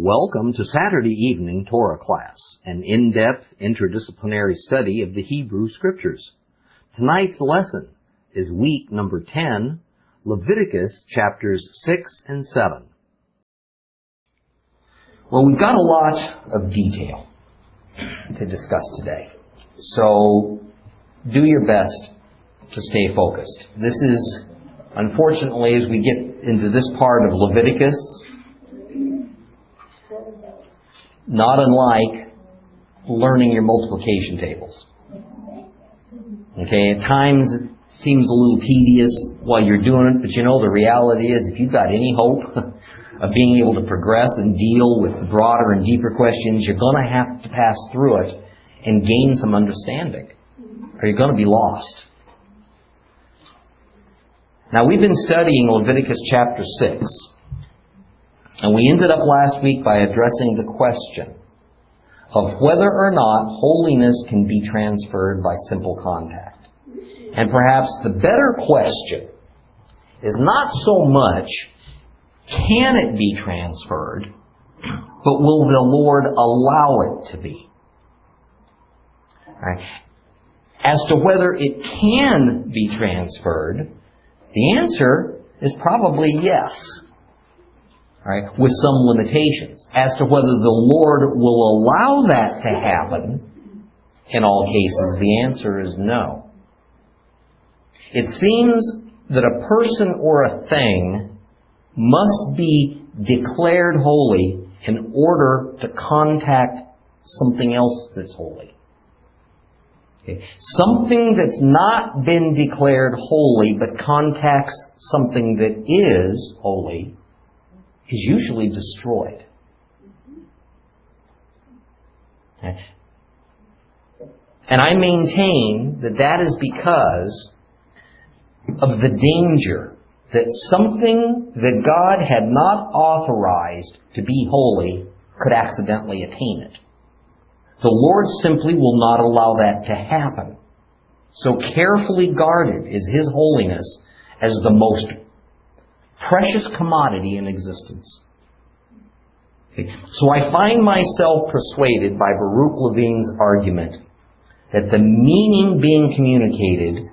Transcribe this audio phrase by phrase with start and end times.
[0.00, 6.34] Welcome to Saturday evening Torah class, an in-depth interdisciplinary study of the Hebrew Scriptures.
[6.94, 7.88] Tonight's lesson
[8.32, 9.80] is week number 10,
[10.24, 12.84] Leviticus chapters 6 and 7.
[15.32, 17.26] Well, we've got a lot of detail
[18.38, 19.32] to discuss today.
[19.78, 20.60] So
[21.32, 22.12] do your best
[22.72, 23.66] to stay focused.
[23.76, 24.46] This is,
[24.94, 27.96] unfortunately, as we get into this part of Leviticus,
[31.28, 32.32] not unlike
[33.06, 34.86] learning your multiplication tables.
[36.58, 37.70] Okay, at times it
[38.00, 41.60] seems a little tedious while you're doing it, but you know the reality is if
[41.60, 46.14] you've got any hope of being able to progress and deal with broader and deeper
[46.16, 48.34] questions, you're going to have to pass through it
[48.84, 50.30] and gain some understanding,
[51.00, 52.06] or you're going to be lost.
[54.72, 57.04] Now, we've been studying Leviticus chapter 6.
[58.60, 61.34] And we ended up last week by addressing the question
[62.34, 66.66] of whether or not holiness can be transferred by simple contact.
[67.34, 69.28] And perhaps the better question
[70.22, 71.48] is not so much
[72.48, 74.24] can it be transferred,
[74.82, 77.68] but will the Lord allow it to be?
[79.60, 79.84] Right.
[80.82, 83.90] As to whether it can be transferred,
[84.54, 86.72] the answer is probably yes
[88.24, 89.86] right, with some limitations.
[89.94, 93.48] As to whether the Lord will allow that to happen,
[94.30, 96.50] in all cases, the answer is no.
[98.12, 101.38] It seems that a person or a thing
[101.96, 106.78] must be declared holy in order to contact
[107.24, 108.74] something else that's holy.
[110.22, 110.44] Okay.
[110.58, 114.74] Something that's not been declared holy but contacts
[115.10, 117.17] something that is holy
[118.10, 119.44] is usually destroyed.
[124.68, 127.52] And I maintain that that is because
[128.82, 129.96] of the danger
[130.32, 135.06] that something that God had not authorized to be holy
[135.40, 136.78] could accidentally attain it.
[137.80, 140.58] The Lord simply will not allow that to happen.
[141.32, 144.02] So carefully guarded is His holiness
[144.42, 145.06] as the most
[146.28, 148.24] precious commodity in existence.
[149.76, 154.04] So I find myself persuaded by Baruch Levine's argument
[154.72, 157.10] that the meaning being communicated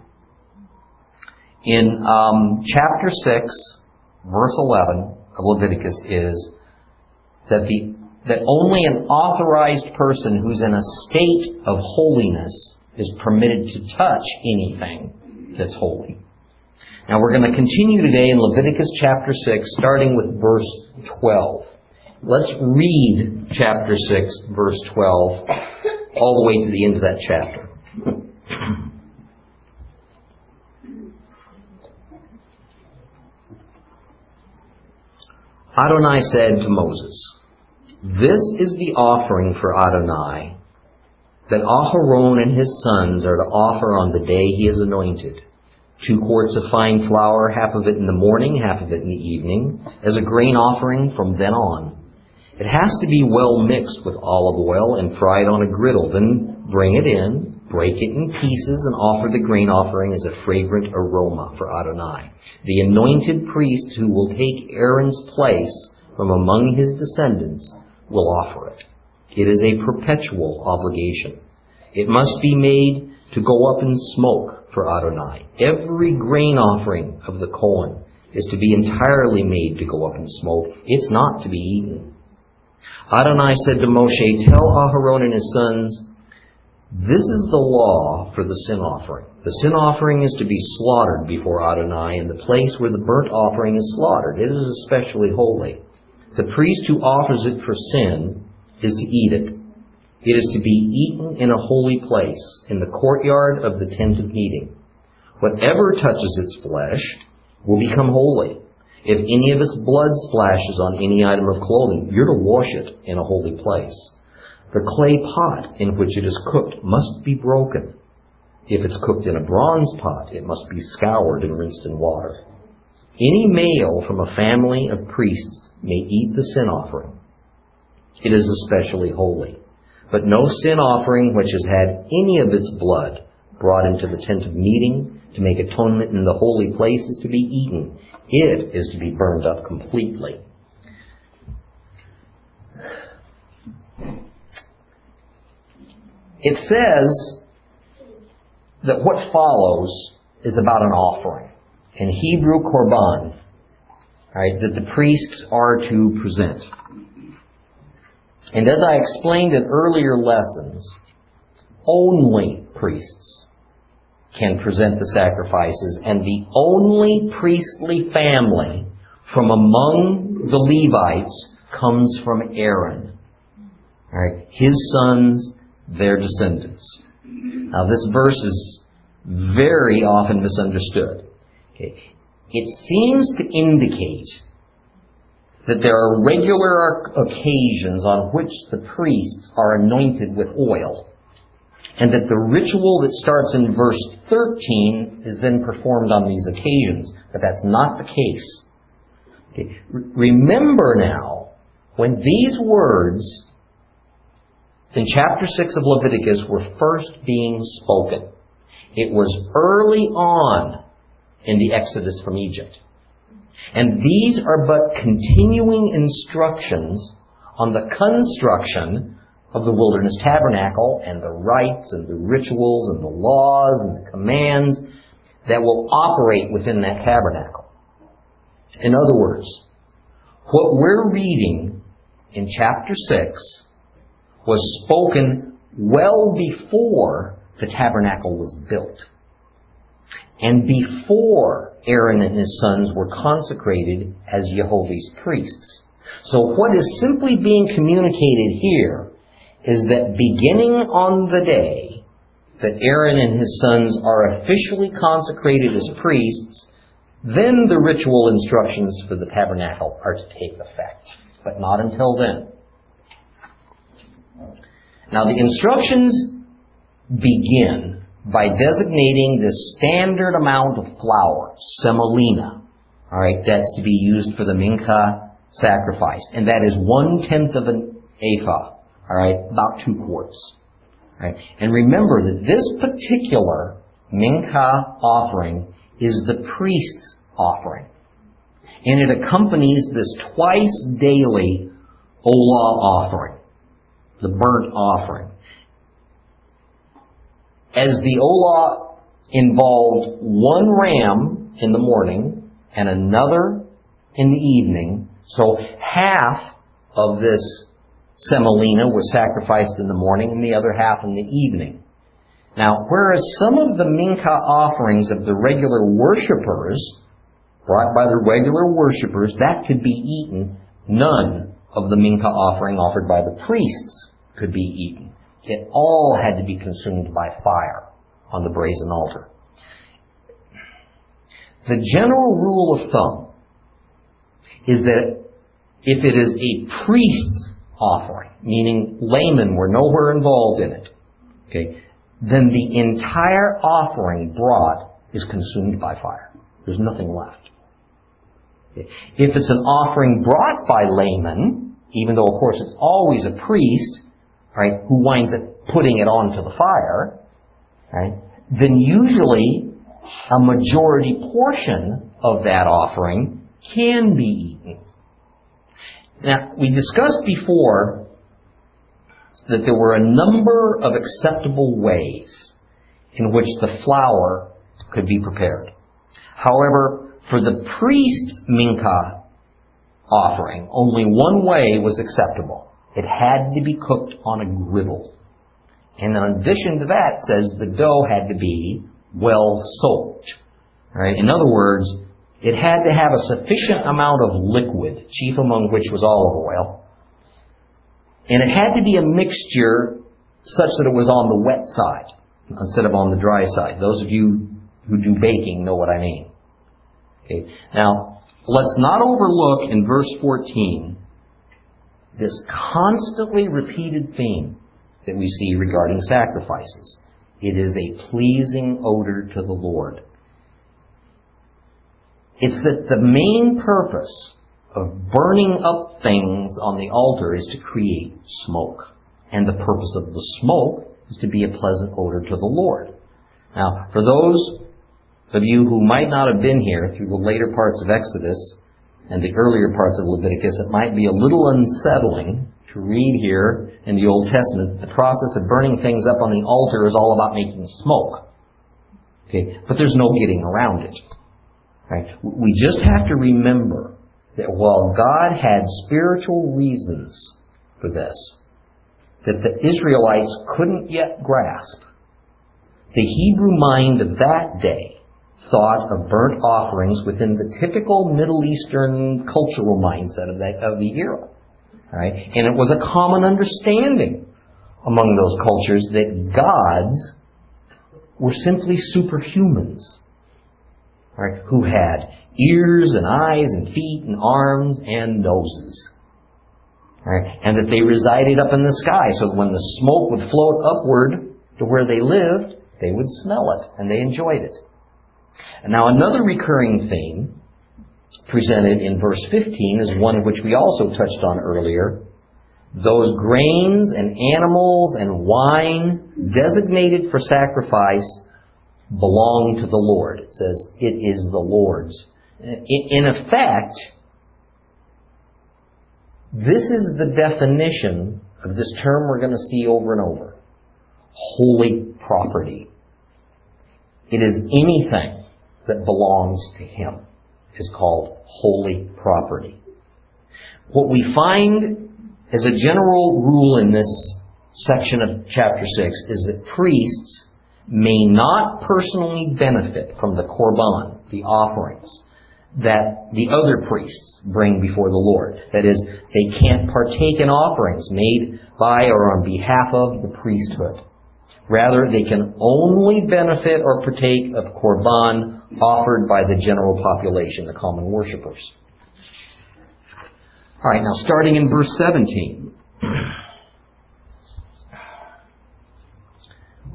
[1.64, 3.82] in um, chapter 6,
[4.26, 6.56] verse 11 of Leviticus is
[7.50, 7.96] that, the,
[8.28, 14.24] that only an authorized person who's in a state of holiness is permitted to touch
[14.42, 16.18] anything that's holy.
[17.08, 20.66] Now we're going to continue today in Leviticus chapter 6, starting with verse
[21.22, 21.66] 12.
[22.24, 25.50] Let's read chapter 6, verse 12,
[26.16, 27.70] all the way to the end of that chapter.
[35.78, 37.42] Adonai said to Moses,
[38.02, 40.58] This is the offering for Adonai
[41.50, 45.45] that Aharon and his sons are to offer on the day he is anointed
[46.08, 49.10] two quarts of fine flour, half of it in the morning, half of it in
[49.10, 52.04] the evening, as a grain offering from then on.
[52.60, 56.12] It has to be well mixed with olive oil and fried on a griddle.
[56.12, 60.46] Then bring it in, break it in pieces, and offer the grain offering as a
[60.46, 62.32] fragrant aroma for Adonai.
[62.64, 67.64] The anointed priest who will take Aaron's place from among his descendants
[68.10, 68.84] will offer it.
[69.36, 71.42] It is a perpetual obligation.
[71.94, 75.48] It must be made to go up in smoke for Adonai.
[75.60, 78.04] Every grain offering of the Kohen
[78.34, 80.68] is to be entirely made to go up in smoke.
[80.86, 82.14] It's not to be eaten.
[83.12, 86.10] Adonai said to Moshe, Tell Aharon and his sons,
[86.92, 89.26] this is the law for the sin offering.
[89.44, 93.32] The sin offering is to be slaughtered before Adonai in the place where the burnt
[93.32, 94.40] offering is slaughtered.
[94.40, 95.82] It is especially holy.
[96.38, 98.46] The priest who offers it for sin
[98.82, 99.65] is to eat it.
[100.26, 104.20] It is to be eaten in a holy place, in the courtyard of the tent
[104.20, 104.76] of meeting.
[105.40, 107.04] Whatever touches its flesh
[107.64, 108.58] will become holy.
[109.06, 112.98] If any of its blood splashes on any item of clothing, you're to wash it
[113.06, 113.94] in a holy place.
[114.74, 117.94] The clay pot in which it is cooked must be broken.
[118.68, 122.46] If it's cooked in a bronze pot, it must be scoured and rinsed in water.
[123.14, 127.20] Any male from a family of priests may eat the sin offering.
[128.24, 129.60] It is especially holy.
[130.12, 133.24] But no sin offering which has had any of its blood
[133.60, 137.28] brought into the tent of meeting to make atonement in the holy place is to
[137.28, 137.98] be eaten.
[138.28, 140.40] It is to be burned up completely.
[146.48, 147.42] It says
[148.84, 151.52] that what follows is about an offering.
[151.96, 153.40] In Hebrew, korban,
[154.36, 156.62] right, that the priests are to present.
[158.54, 160.88] And as I explained in earlier lessons,
[161.88, 163.46] only priests
[164.38, 168.86] can present the sacrifices, and the only priestly family
[169.34, 173.18] from among the Levites comes from Aaron.
[174.12, 174.48] Right?
[174.52, 175.58] His sons,
[175.88, 177.04] their descendants.
[177.24, 178.84] Now this verse is
[179.26, 181.28] very often misunderstood.
[181.74, 182.14] Okay.
[182.52, 184.28] It seems to indicate
[185.68, 191.10] that there are regular occasions on which the priests are anointed with oil,
[191.98, 197.14] and that the ritual that starts in verse 13 is then performed on these occasions,
[197.32, 198.62] but that's not the case.
[199.54, 199.78] Okay.
[199.90, 201.52] Remember now,
[201.96, 203.24] when these words
[204.94, 208.30] in chapter 6 of Leviticus were first being spoken,
[208.96, 210.84] it was early on
[211.44, 212.78] in the Exodus from Egypt.
[213.74, 217.14] And these are but continuing instructions
[217.58, 219.18] on the construction
[219.54, 224.12] of the wilderness tabernacle and the rites and the rituals and the laws and the
[224.12, 224.80] commands
[225.48, 227.66] that will operate within that tabernacle.
[228.82, 229.46] In other words,
[230.52, 231.82] what we're reading
[232.34, 233.64] in chapter 6
[234.46, 239.00] was spoken well before the tabernacle was built
[240.42, 245.84] and before Aaron and his sons were consecrated as Jehovah's priests.
[246.26, 249.12] So what is simply being communicated here
[249.64, 252.04] is that beginning on the day
[252.62, 256.68] that Aaron and his sons are officially consecrated as priests,
[257.24, 261.06] then the ritual instructions for the tabernacle are to take effect.
[261.44, 262.48] But not until then.
[265.12, 266.14] Now the instructions
[267.10, 267.95] begin
[268.26, 272.62] by designating the standard amount of flour, semolina,
[273.12, 277.56] all right, that's to be used for the mincha sacrifice, and that is one tenth
[277.56, 278.74] of an ephah,
[279.10, 280.58] all right, about two quarts.
[281.20, 281.36] Right?
[281.60, 283.78] And remember that this particular
[284.14, 287.88] mincha offering is the priest's offering.
[288.86, 291.70] And it accompanies this twice daily
[292.26, 293.38] olah offering,
[294.22, 295.32] the burnt offering.
[297.76, 298.96] As the olah
[299.32, 303.66] involved one ram in the morning and another
[304.16, 306.56] in the evening, so half
[306.96, 307.66] of this
[308.16, 311.84] semolina was sacrificed in the morning and the other half in the evening.
[312.58, 316.80] Now, whereas some of the mincha offerings of the regular worshippers,
[317.68, 320.58] brought by the regular worshippers, that could be eaten,
[320.88, 325.12] none of the mincha offering offered by the priests could be eaten.
[325.48, 327.90] It all had to be consumed by fire
[328.32, 329.30] on the brazen altar.
[331.68, 333.34] The general rule of thumb
[334.68, 335.24] is that
[335.84, 340.90] if it is a priest's offering, meaning laymen were nowhere involved in it,
[341.50, 341.84] okay,
[342.22, 346.32] then the entire offering brought is consumed by fire.
[346.66, 347.50] There's nothing left.
[348.76, 354.00] If it's an offering brought by laymen, even though of course it's always a priest,
[354.56, 357.20] right, who winds up putting it onto the fire,
[357.92, 358.14] right,
[358.52, 359.72] then usually
[360.32, 364.80] a majority portion of that offering can be eaten.
[366.24, 368.08] Now, we discussed before
[369.50, 372.54] that there were a number of acceptable ways
[373.14, 374.52] in which the flour
[374.92, 375.72] could be prepared.
[376.36, 379.24] However, for the priest's mincha
[380.10, 382.72] offering, only one way was acceptable.
[382.96, 385.14] It had to be cooked on a griddle.
[386.00, 388.84] And in addition to that, says the dough had to be
[389.14, 390.28] well soaked.
[390.94, 391.18] Right?
[391.18, 391.86] In other words,
[392.42, 396.86] it had to have a sufficient amount of liquid, chief among which was olive oil.
[398.30, 399.98] And it had to be a mixture
[400.44, 402.16] such that it was on the wet side
[402.50, 403.82] instead of on the dry side.
[403.82, 404.50] Those of you
[404.88, 406.30] who do baking know what I mean.
[407.26, 407.52] Okay.
[407.74, 410.95] Now, let's not overlook in verse 14
[412.20, 414.58] this constantly repeated theme
[415.06, 417.04] that we see regarding sacrifices.
[417.42, 420.02] It is a pleasing odor to the Lord.
[422.40, 424.34] It's that the main purpose
[424.76, 428.14] of burning up things on the altar is to create
[428.46, 428.96] smoke.
[429.32, 432.94] And the purpose of the smoke is to be a pleasant odor to the Lord.
[433.56, 434.60] Now, for those
[435.34, 438.58] of you who might not have been here through the later parts of Exodus
[439.10, 443.72] and the earlier parts of Leviticus, it might be a little unsettling to read here
[443.86, 446.96] in the Old Testament that the process of burning things up on the altar is
[446.98, 448.28] all about making smoke.
[449.30, 450.98] Okay, but there's no getting around it.
[451.90, 452.18] Right?
[452.24, 453.96] We just have to remember
[454.38, 457.40] that while God had spiritual reasons
[457.80, 458.42] for this,
[459.26, 461.84] that the Israelites couldn't yet grasp,
[462.94, 464.95] the Hebrew mind of that day
[465.52, 470.92] thought of burnt offerings within the typical Middle Eastern cultural mindset of, that, of the
[470.96, 471.28] era.
[471.94, 472.14] Right?
[472.14, 474.26] And it was a common understanding
[474.86, 476.96] among those cultures that gods
[478.20, 479.82] were simply superhumans
[481.18, 485.92] right, who had ears and eyes and feet and arms and noses.
[487.06, 490.26] Right, and that they resided up in the sky so that when the smoke would
[490.32, 494.56] float upward to where they lived, they would smell it and they enjoyed it.
[495.64, 497.42] And now another recurring theme
[498.30, 502.02] presented in verse 15 is one which we also touched on earlier.
[502.74, 508.28] Those grains and animals and wine designated for sacrifice
[508.90, 510.20] belong to the Lord.
[510.20, 512.06] It says, it is the Lord's.
[512.40, 513.76] In effect,
[516.34, 520.36] this is the definition of this term we're going to see over and over.
[521.12, 522.68] Holy property.
[524.12, 525.25] It is anything
[525.68, 527.06] that belongs to Him
[527.58, 529.60] is called holy property.
[530.70, 531.90] What we find
[532.34, 534.16] as a general rule in this
[534.52, 537.28] section of chapter 6 is that priests
[537.68, 541.90] may not personally benefit from the korban, the offerings,
[542.58, 545.42] that the other priests bring before the Lord.
[545.52, 545.78] That is,
[546.14, 550.82] they can't partake in offerings made by or on behalf of the priesthood.
[551.50, 557.54] Rather, they can only benefit or partake of korban offered by the general population, the
[557.54, 558.40] common worshippers.
[560.64, 562.52] All right, now starting in verse 17.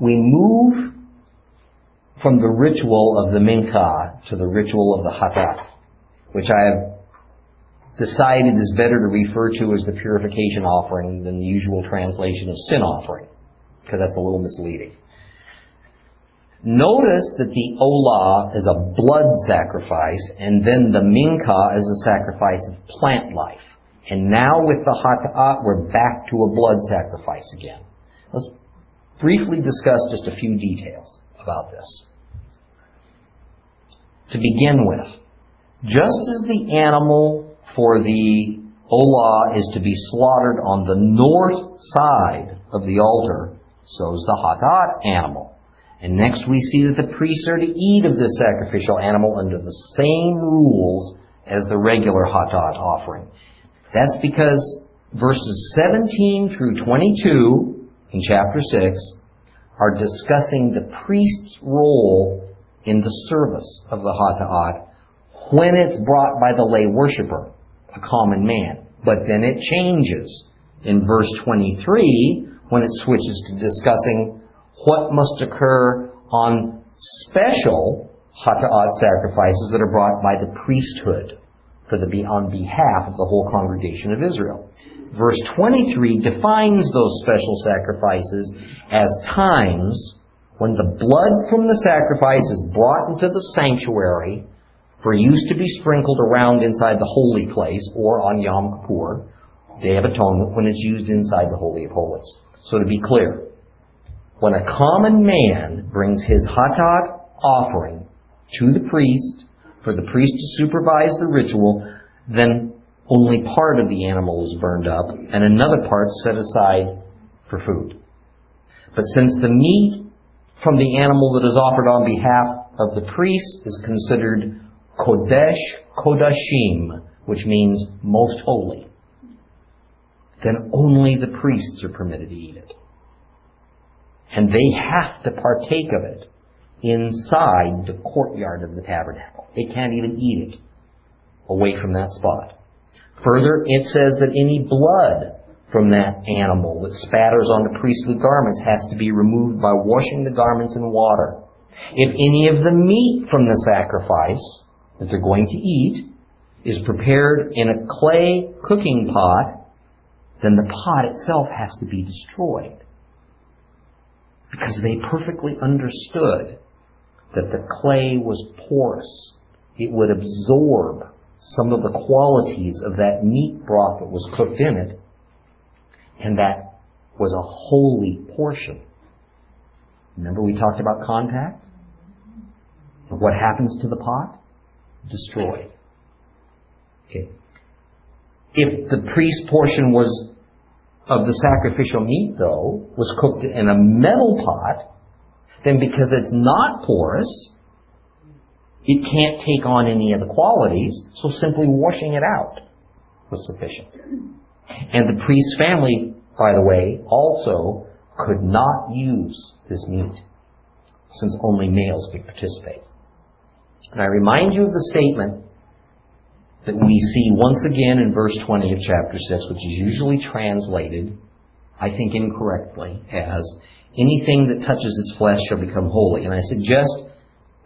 [0.00, 0.95] We move
[2.23, 5.67] from the ritual of the mincha to the ritual of the hatat,
[6.33, 7.00] which I have
[7.99, 12.57] decided is better to refer to as the purification offering than the usual translation of
[12.69, 13.27] sin offering,
[13.85, 14.97] because that's a little misleading.
[16.62, 22.61] Notice that the olah is a blood sacrifice, and then the mincha is a sacrifice
[22.69, 23.64] of plant life.
[24.11, 27.81] And now with the hata'at, we're back to a blood sacrifice again.
[28.33, 28.50] Let's
[29.21, 32.07] briefly discuss just a few details about this.
[34.33, 35.07] To begin with,
[35.85, 38.61] just as the animal for the
[38.93, 44.37] olah is to be slaughtered on the north side of the altar, so is the
[44.37, 45.57] hatat animal.
[46.02, 49.59] And next we see that the priests are to eat of this sacrificial animal under
[49.59, 53.28] the same rules as the regular hatat offering.
[53.92, 58.97] That's because verses 17 through 22 in chapter 6
[59.78, 62.49] are discussing the priest's role
[62.85, 64.87] in the service of the hatat
[65.52, 67.52] when it's brought by the lay worshiper,
[67.95, 68.87] a common man.
[69.04, 70.49] But then it changes
[70.85, 74.39] in verse 23 when it switches to discussing
[74.85, 76.85] what must occur on
[77.29, 78.11] special
[78.47, 81.39] hata'at sacrifices that are brought by the priesthood
[81.89, 84.71] for the on behalf of the whole congregation of Israel.
[85.19, 88.55] Verse 23 defines those special sacrifices
[88.91, 90.21] as times
[90.59, 94.45] when the blood from the sacrifice is brought into the sanctuary
[95.03, 99.27] for use to be sprinkled around inside the holy place or on Yom Kippur,
[99.83, 102.29] Day of Atonement, when it's used inside the Holy of Holies.
[102.65, 103.50] So to be clear,
[104.40, 108.09] when a common man brings his hatat offering
[108.59, 109.44] to the priest
[109.85, 111.87] for the priest to supervise the ritual,
[112.28, 112.73] then
[113.09, 117.02] only part of the animal is burned up and another part set aside
[117.50, 118.00] for food.
[118.97, 120.06] But since the meat
[120.64, 124.61] from the animal that is offered on behalf of the priest is considered
[124.99, 125.61] kodesh
[125.97, 128.87] kodashim, which means most holy,
[130.42, 132.73] then only the priests are permitted to eat it.
[134.33, 136.27] And they have to partake of it
[136.83, 139.49] inside the courtyard of the tabernacle.
[139.57, 140.61] They can't even eat it
[141.49, 142.59] away from that spot.
[143.25, 145.41] Further, it says that any blood
[145.73, 150.25] from that animal that spatters on the priestly garments has to be removed by washing
[150.25, 151.43] the garments in water.
[151.95, 154.65] If any of the meat from the sacrifice
[154.99, 156.11] that they're going to eat
[156.65, 159.67] is prepared in a clay cooking pot,
[160.43, 162.80] then the pot itself has to be destroyed
[164.50, 166.59] because they perfectly understood
[167.35, 169.38] that the clay was porous.
[169.76, 174.76] It would absorb some of the qualities of that meat broth that was cooked in
[174.76, 175.00] it,
[176.23, 176.80] And that
[177.19, 178.83] was a holy portion.
[180.16, 181.66] Remember we talked about contact?
[183.09, 184.38] What happens to the pot?
[185.11, 185.73] Destroyed.
[187.09, 187.28] Okay.
[188.54, 190.35] If the priest portion was
[191.11, 194.95] of the sacrificial meat, though, was cooked in a metal pot,
[195.64, 197.29] then because it's not porous,
[198.85, 202.61] it can't take on any of the qualities, so simply washing it out
[203.31, 203.90] was sufficient.
[204.93, 207.87] And the priest's family, by the way, also
[208.17, 209.37] could not use
[209.69, 210.14] this meat,
[211.12, 212.83] since only males could participate.
[213.93, 215.45] And I remind you of the statement
[216.67, 221.17] that we see once again in verse 20 of chapter 6, which is usually translated,
[221.81, 223.43] I think incorrectly, as
[223.99, 226.25] anything that touches its flesh shall become holy.
[226.25, 226.90] And I suggest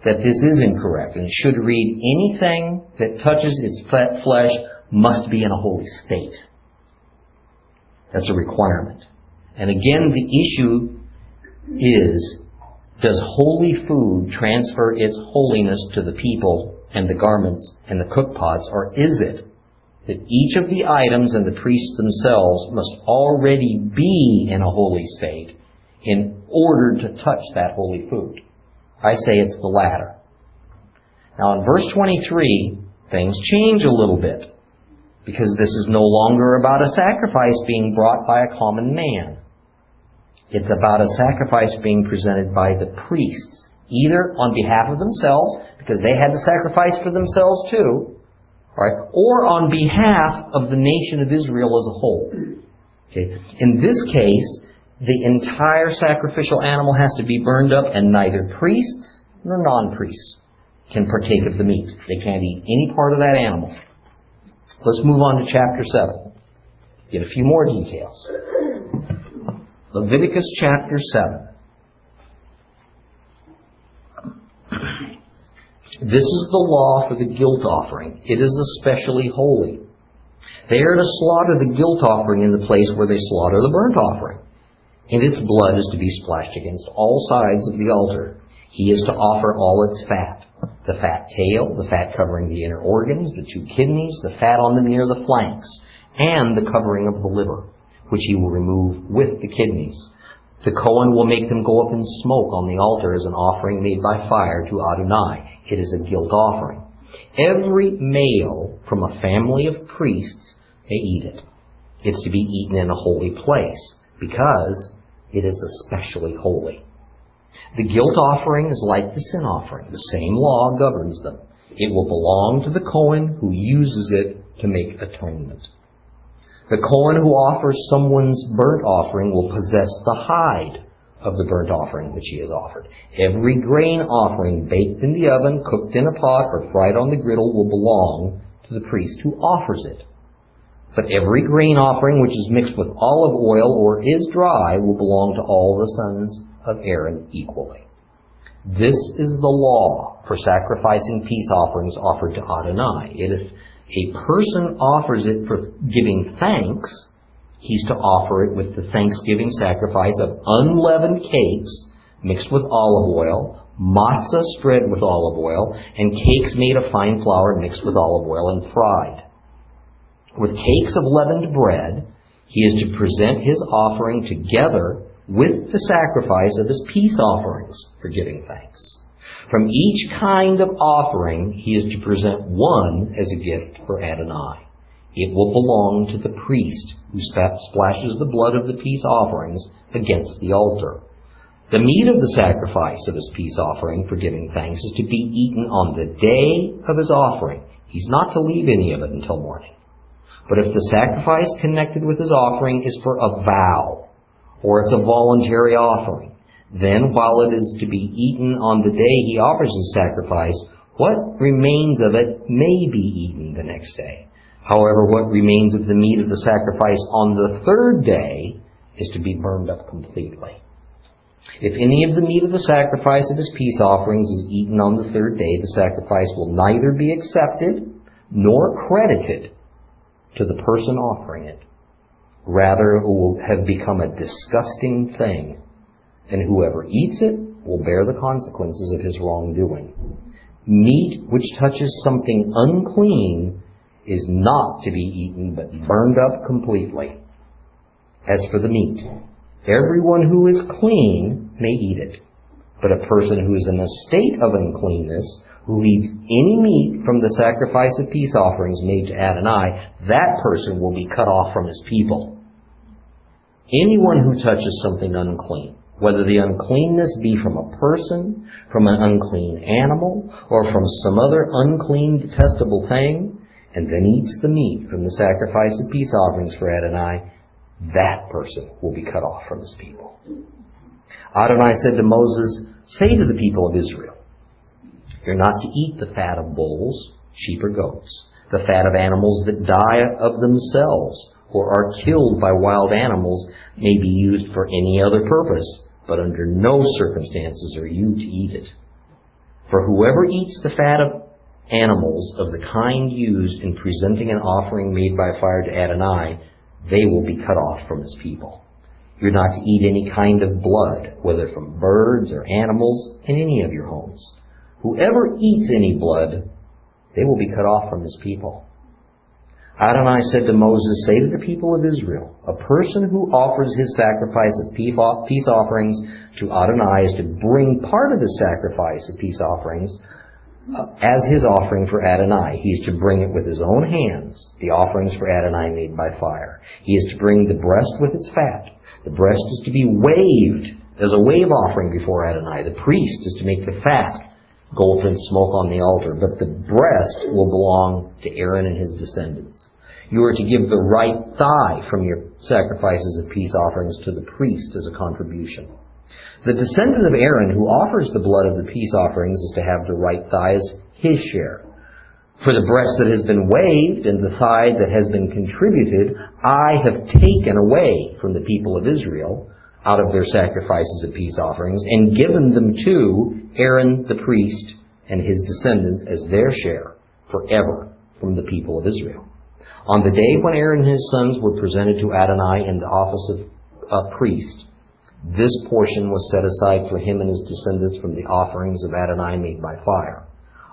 [0.04, 4.50] that this is incorrect, and it should read, anything that touches its flesh
[4.92, 6.34] must be in a holy state.
[8.12, 9.04] That's a requirement.
[9.56, 10.98] And again, the issue
[11.78, 12.42] is,
[13.02, 18.70] does holy food transfer its holiness to the people and the garments and the cookpots,
[18.72, 19.44] or is it
[20.06, 25.04] that each of the items and the priests themselves must already be in a holy
[25.18, 25.56] state
[26.04, 28.40] in order to touch that holy food?
[29.02, 30.14] I say it's the latter.
[31.38, 32.78] Now in verse 23,
[33.10, 34.54] things change a little bit
[35.26, 39.38] because this is no longer about a sacrifice being brought by a common man.
[40.50, 46.00] It's about a sacrifice being presented by the priests, either on behalf of themselves, because
[46.02, 48.18] they had to sacrifice for themselves too,
[48.76, 52.32] right, or on behalf of the nation of Israel as a whole.
[53.10, 53.38] Okay.
[53.60, 54.66] In this case,
[55.00, 60.40] the entire sacrificial animal has to be burned up, and neither priests nor non-priests
[60.92, 61.88] can partake of the meat.
[62.08, 63.74] They can't eat any part of that animal.
[64.84, 66.32] Let's move on to chapter 7.
[67.12, 68.28] Get a few more details.
[69.92, 71.48] Leviticus chapter 7.
[76.00, 78.22] This is the law for the guilt offering.
[78.24, 79.80] It is especially holy.
[80.68, 83.96] They are to slaughter the guilt offering in the place where they slaughter the burnt
[83.96, 84.38] offering.
[85.11, 88.40] And its blood is to be splashed against all sides of the altar.
[88.70, 90.44] He is to offer all its fat
[90.87, 94.76] the fat tail, the fat covering the inner organs, the two kidneys, the fat on
[94.76, 95.68] them near the flanks,
[96.18, 97.68] and the covering of the liver,
[98.09, 99.96] which he will remove with the kidneys.
[100.64, 103.83] The Kohen will make them go up in smoke on the altar as an offering
[103.83, 105.53] made by fire to Adonai.
[105.70, 106.83] It is a guilt offering.
[107.38, 110.57] Every male from a family of priests
[110.90, 111.40] may eat it.
[112.03, 114.92] It's to be eaten in a holy place because
[115.33, 116.85] it is especially holy.
[117.77, 119.90] The guilt offering is like the sin offering.
[119.90, 121.38] The same law governs them.
[121.70, 125.66] It will belong to the Kohen who uses it to make atonement.
[126.70, 130.85] The Kohen who offers someone's burnt offering will possess the hide
[131.24, 132.87] of the burnt offering which he has offered.
[133.18, 137.16] Every grain offering baked in the oven, cooked in a pot, or fried on the
[137.16, 140.04] griddle will belong to the priest who offers it.
[140.94, 145.34] But every grain offering which is mixed with olive oil or is dry will belong
[145.37, 147.80] to all the sons of Aaron equally.
[148.64, 153.12] This is the law for sacrificing peace offerings offered to Adonai.
[153.12, 156.88] If a person offers it for giving thanks,
[157.64, 161.72] he's to offer it with the thanksgiving sacrifice of unleavened cakes
[162.22, 167.57] mixed with olive oil, matzah spread with olive oil, and cakes made of fine flour
[167.61, 169.24] mixed with olive oil and fried.
[170.37, 172.07] With cakes of leavened bread,
[172.46, 178.09] he is to present his offering together with the sacrifice of his peace offerings for
[178.09, 178.81] giving thanks.
[179.50, 184.63] From each kind of offering, he is to present one as a gift for Adonai.
[185.14, 189.62] It will belong to the priest who splashes the blood of the peace offerings
[189.94, 191.00] against the altar.
[191.70, 195.16] The meat of the sacrifice of his peace offering for giving thanks is to be
[195.16, 197.62] eaten on the day of his offering.
[197.87, 199.74] He's not to leave any of it until morning.
[200.48, 204.11] But if the sacrifice connected with his offering is for a vow,
[204.62, 206.37] or it's a voluntary offering.
[206.72, 210.59] Then, while it is to be eaten on the day he offers his sacrifice,
[210.96, 214.29] what remains of it may be eaten the next day.
[214.64, 218.57] However, what remains of the meat of the sacrifice on the third day
[218.96, 220.57] is to be burned up completely.
[221.61, 224.96] If any of the meat of the sacrifice of his peace offerings is eaten on
[224.96, 227.92] the third day, the sacrifice will neither be accepted
[228.31, 229.53] nor credited
[230.37, 231.61] to the person offering it.
[232.46, 235.61] Rather, it will have become a disgusting thing,
[236.31, 239.92] and whoever eats it will bear the consequences of his wrongdoing.
[240.66, 243.62] Meat which touches something unclean
[244.06, 247.16] is not to be eaten, but burned up completely.
[248.28, 249.04] As for the meat,
[249.66, 252.20] everyone who is clean may eat it.
[252.80, 257.20] But a person who is in a state of uncleanness, who eats any meat from
[257.20, 261.66] the sacrifice of peace offerings made to Adonai, that person will be cut off from
[261.66, 262.36] his people.
[263.72, 269.64] Anyone who touches something unclean, whether the uncleanness be from a person, from an unclean
[269.64, 273.34] animal, or from some other unclean, detestable thing,
[273.74, 277.30] and then eats the meat from the sacrifice of peace offerings for Adonai,
[277.92, 280.18] that person will be cut off from his people.
[281.34, 284.14] Adonai said to Moses, Say to the people of Israel,
[285.26, 289.44] You're not to eat the fat of bulls, sheep, or goats, the fat of animals
[289.46, 295.02] that die of themselves, or are killed by wild animals, may be used for any
[295.04, 298.68] other purpose, but under no circumstances are you to eat it.
[299.70, 301.23] For whoever eats the fat of
[301.70, 306.40] animals of the kind used in presenting an offering made by fire to Adonai,
[306.90, 308.62] they will be cut off from his people.
[309.20, 313.62] You're not to eat any kind of blood, whether from birds or animals, in any
[313.62, 314.20] of your homes.
[314.83, 316.50] Whoever eats any blood,
[317.16, 318.66] they will be cut off from his people.
[319.81, 323.96] Adonai said to Moses, Say to the people of Israel, a person who offers his
[323.96, 325.98] sacrifice of peace offerings
[326.38, 329.90] to Adonai is to bring part of his sacrifice of peace offerings
[331.03, 332.61] as his offering for Adonai.
[332.62, 336.09] He is to bring it with his own hands, the offerings for Adonai made by
[336.18, 336.61] fire.
[336.83, 338.72] He is to bring the breast with its fat.
[339.05, 342.64] The breast is to be waved as a wave offering before Adonai.
[342.64, 344.33] The priest is to make the fat
[344.74, 348.94] go up smoke on the altar, but the breast will belong to Aaron and his
[348.98, 349.70] descendants.
[350.11, 354.27] You are to give the right thigh from your sacrifices of peace offerings to the
[354.37, 355.68] priest as a contribution.
[356.44, 359.86] The descendant of Aaron who offers the blood of the peace offerings is to have
[359.86, 361.64] the right thigh as his share.
[362.44, 366.82] For the breast that has been waved and the thigh that has been contributed, I
[366.84, 369.50] have taken away from the people of Israel
[369.86, 374.74] out of their sacrifices of peace offerings and given them to Aaron the priest
[375.08, 376.96] and his descendants as their share
[377.30, 379.28] forever from the people of Israel.
[379.86, 383.24] On the day when Aaron and his sons were presented to Adonai in the office
[383.32, 383.48] of
[383.92, 384.66] a priest,
[385.24, 389.38] this portion was set aside for him and his descendants from the offerings of Adonai
[389.38, 390.28] made by fire.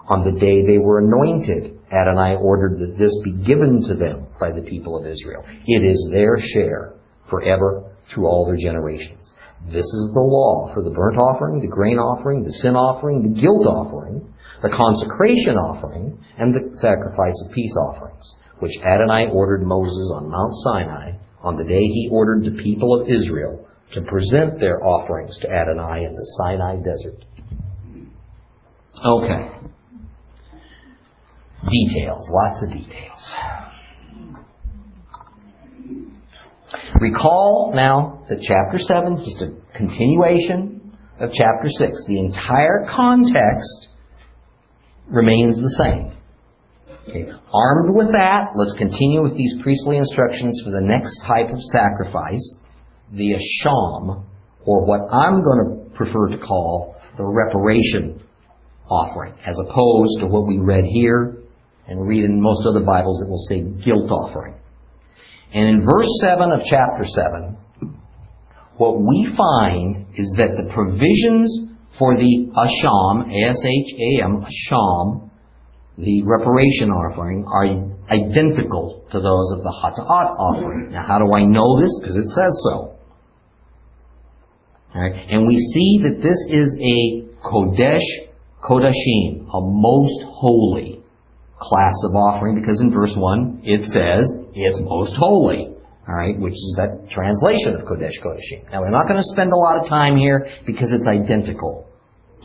[0.10, 4.52] On the day they were anointed, Adonai ordered that this be given to them by
[4.52, 5.46] the people of Israel.
[5.48, 6.96] It is their share
[7.30, 9.34] forever through all their generations.
[9.68, 13.40] This is the law for the burnt offering, the grain offering, the sin offering, the
[13.40, 20.12] guilt offering, the consecration offering, and the sacrifice of peace offerings, which Adonai ordered Moses
[20.14, 21.12] on Mount Sinai
[21.42, 26.06] on the day he ordered the people of Israel to present their offerings to Adonai
[26.06, 27.26] in the Sinai desert.
[29.04, 29.50] Okay.
[31.70, 33.36] Details, lots of details.
[37.00, 42.06] Recall now that chapter 7 is just a continuation of chapter 6.
[42.08, 43.90] The entire context
[45.08, 46.14] remains the same.
[47.10, 47.32] Okay.
[47.54, 52.62] Armed with that, let's continue with these priestly instructions for the next type of sacrifice
[53.12, 54.24] the asham,
[54.66, 58.24] or what I'm going to prefer to call the reparation
[58.90, 61.38] offering, as opposed to what we read here
[61.88, 64.56] and read in most other Bibles, it will say guilt offering.
[65.54, 67.58] And in verse 7 of chapter 7,
[68.78, 71.68] what we find is that the provisions
[72.00, 75.30] for the asham, A-S-H-A-M, asham,
[75.98, 77.68] the reparation offering, are
[78.10, 80.92] identical to those of the hata'at offering.
[80.92, 81.92] Now, how do I know this?
[82.02, 82.91] Because it says so.
[84.94, 85.14] Right?
[85.30, 88.04] And we see that this is a Kodesh
[88.62, 91.02] Kodashim, a most holy
[91.58, 95.68] class of offering, because in verse 1 it says it's most holy.
[96.08, 98.70] All right, which is that translation of Kodesh Kodashim.
[98.72, 101.88] Now we're not going to spend a lot of time here because it's identical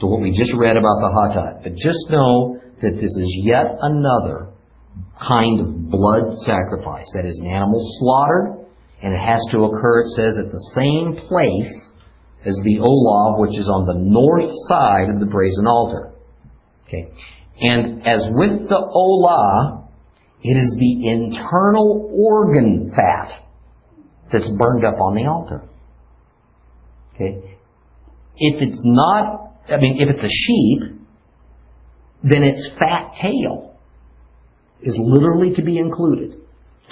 [0.01, 1.63] to what we just read about the Hatat.
[1.65, 4.53] But just know that this is yet another
[5.19, 7.09] kind of blood sacrifice.
[7.15, 8.67] That is an animal slaughtered,
[9.03, 11.93] and it has to occur, it says, at the same place
[12.45, 16.13] is the olah, which is on the north side of the brazen altar.
[16.87, 17.11] Okay.
[17.61, 19.89] And as with the olah,
[20.43, 23.47] it is the internal organ fat
[24.33, 25.63] that's burned up on the altar.
[27.15, 27.59] Okay.
[28.37, 31.01] If it's not, I mean, if it's a sheep,
[32.23, 33.79] then its fat tail
[34.83, 36.35] is literally to be included.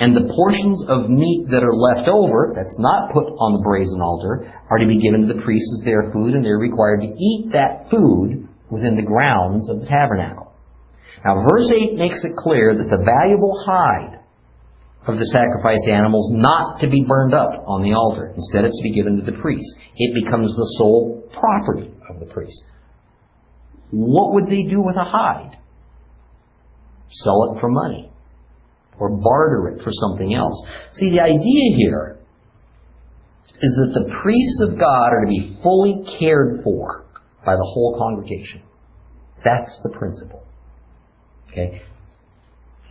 [0.01, 4.03] And the portions of meat that are left over, that's not put on the brazen
[4.03, 7.15] altar, are to be given to the priests as their food, and they're required to
[7.15, 10.51] eat that food within the grounds of the tabernacle.
[11.25, 14.19] Now, verse 8 makes it clear that the valuable hide
[15.07, 18.35] of the sacrificed animals not to be burned up on the altar.
[18.35, 19.69] Instead, it's to be given to the priest.
[19.95, 22.65] It becomes the sole property of the priest.
[23.93, 25.57] What would they do with a hide?
[27.11, 28.11] Sell it for money
[28.99, 30.61] or barter it for something else.
[30.95, 32.19] See, the idea here
[33.61, 37.05] is that the priests of God are to be fully cared for
[37.45, 38.63] by the whole congregation.
[39.45, 40.43] That's the principle.
[41.51, 41.83] Okay?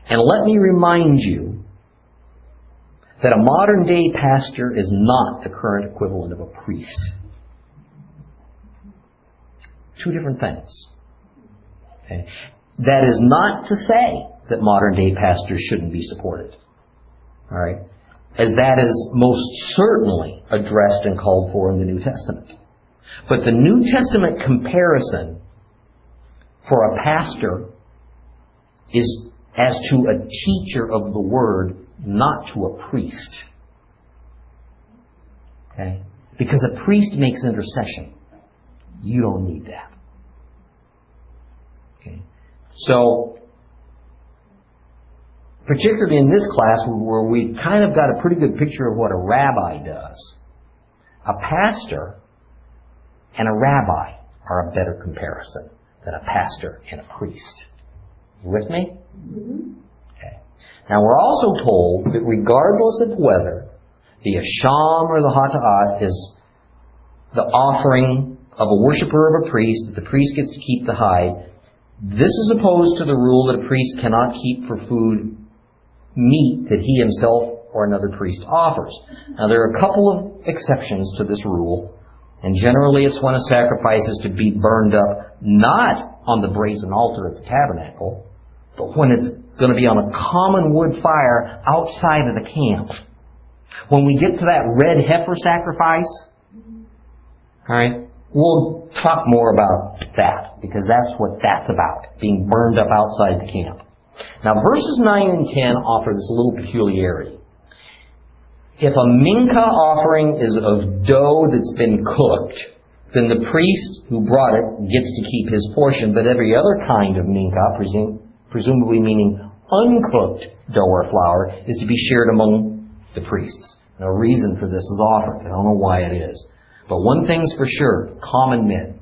[0.08, 1.64] And let me remind you
[3.22, 7.00] that a modern day pastor is not the current equivalent of a priest.
[10.04, 10.88] Two different things.
[12.06, 12.26] Okay?
[12.80, 16.56] That is not to say that modern day pastors shouldn't be supported.
[17.52, 17.88] Alright?
[18.38, 19.44] As that is most
[19.76, 22.52] certainly addressed and called for in the New Testament.
[23.30, 25.42] But the New Testament comparison
[26.68, 27.70] for a pastor
[28.92, 33.44] is as to a teacher of the word, not to a priest.
[35.74, 36.02] Okay?
[36.38, 38.16] Because a priest makes intercession.
[39.04, 39.94] You don't need that.
[42.00, 42.22] Okay?
[42.76, 43.38] So,
[45.66, 49.12] particularly in this class where we've kind of got a pretty good picture of what
[49.12, 50.36] a rabbi does,
[51.26, 52.20] a pastor
[53.38, 55.70] and a rabbi are a better comparison
[56.06, 57.66] than a pastor and a priest.
[58.44, 58.92] You with me?
[59.18, 59.80] Mm-hmm.
[60.18, 60.38] Okay.
[60.90, 63.70] Now we're also told that regardless of whether
[64.24, 66.40] the asham or the hata'at is
[67.36, 70.94] the offering of a worshiper of a priest, that the priest gets to keep the
[70.94, 71.50] hide,
[72.02, 75.38] this is opposed to the rule that a priest cannot keep for food
[76.16, 78.94] meat that he himself or another priest offers.
[79.38, 81.98] Now there are a couple of exceptions to this rule,
[82.44, 86.92] and generally it's when a sacrifice is to be burned up not on the brazen
[86.94, 88.30] altar at the tabernacle,
[88.78, 89.28] but when it's
[89.60, 92.90] going to be on a common wood fire outside of the camp.
[93.90, 96.10] When we get to that red heifer sacrifice,
[97.70, 103.42] alright, we'll talk more about that, because that's what that's about, being burned up outside
[103.42, 103.83] the camp.
[104.44, 107.38] Now verses 9 and 10 offer this little peculiarity.
[108.80, 112.60] If a mincha offering is of dough that's been cooked,
[113.14, 117.18] then the priest who brought it gets to keep his portion, but every other kind
[117.18, 119.40] of mincha, presumably meaning
[119.72, 123.78] uncooked dough or flour, is to be shared among the priests.
[124.00, 125.46] No reason for this is offered.
[125.46, 126.48] I don't know why it is.
[126.90, 129.00] But one thing's for sure, common men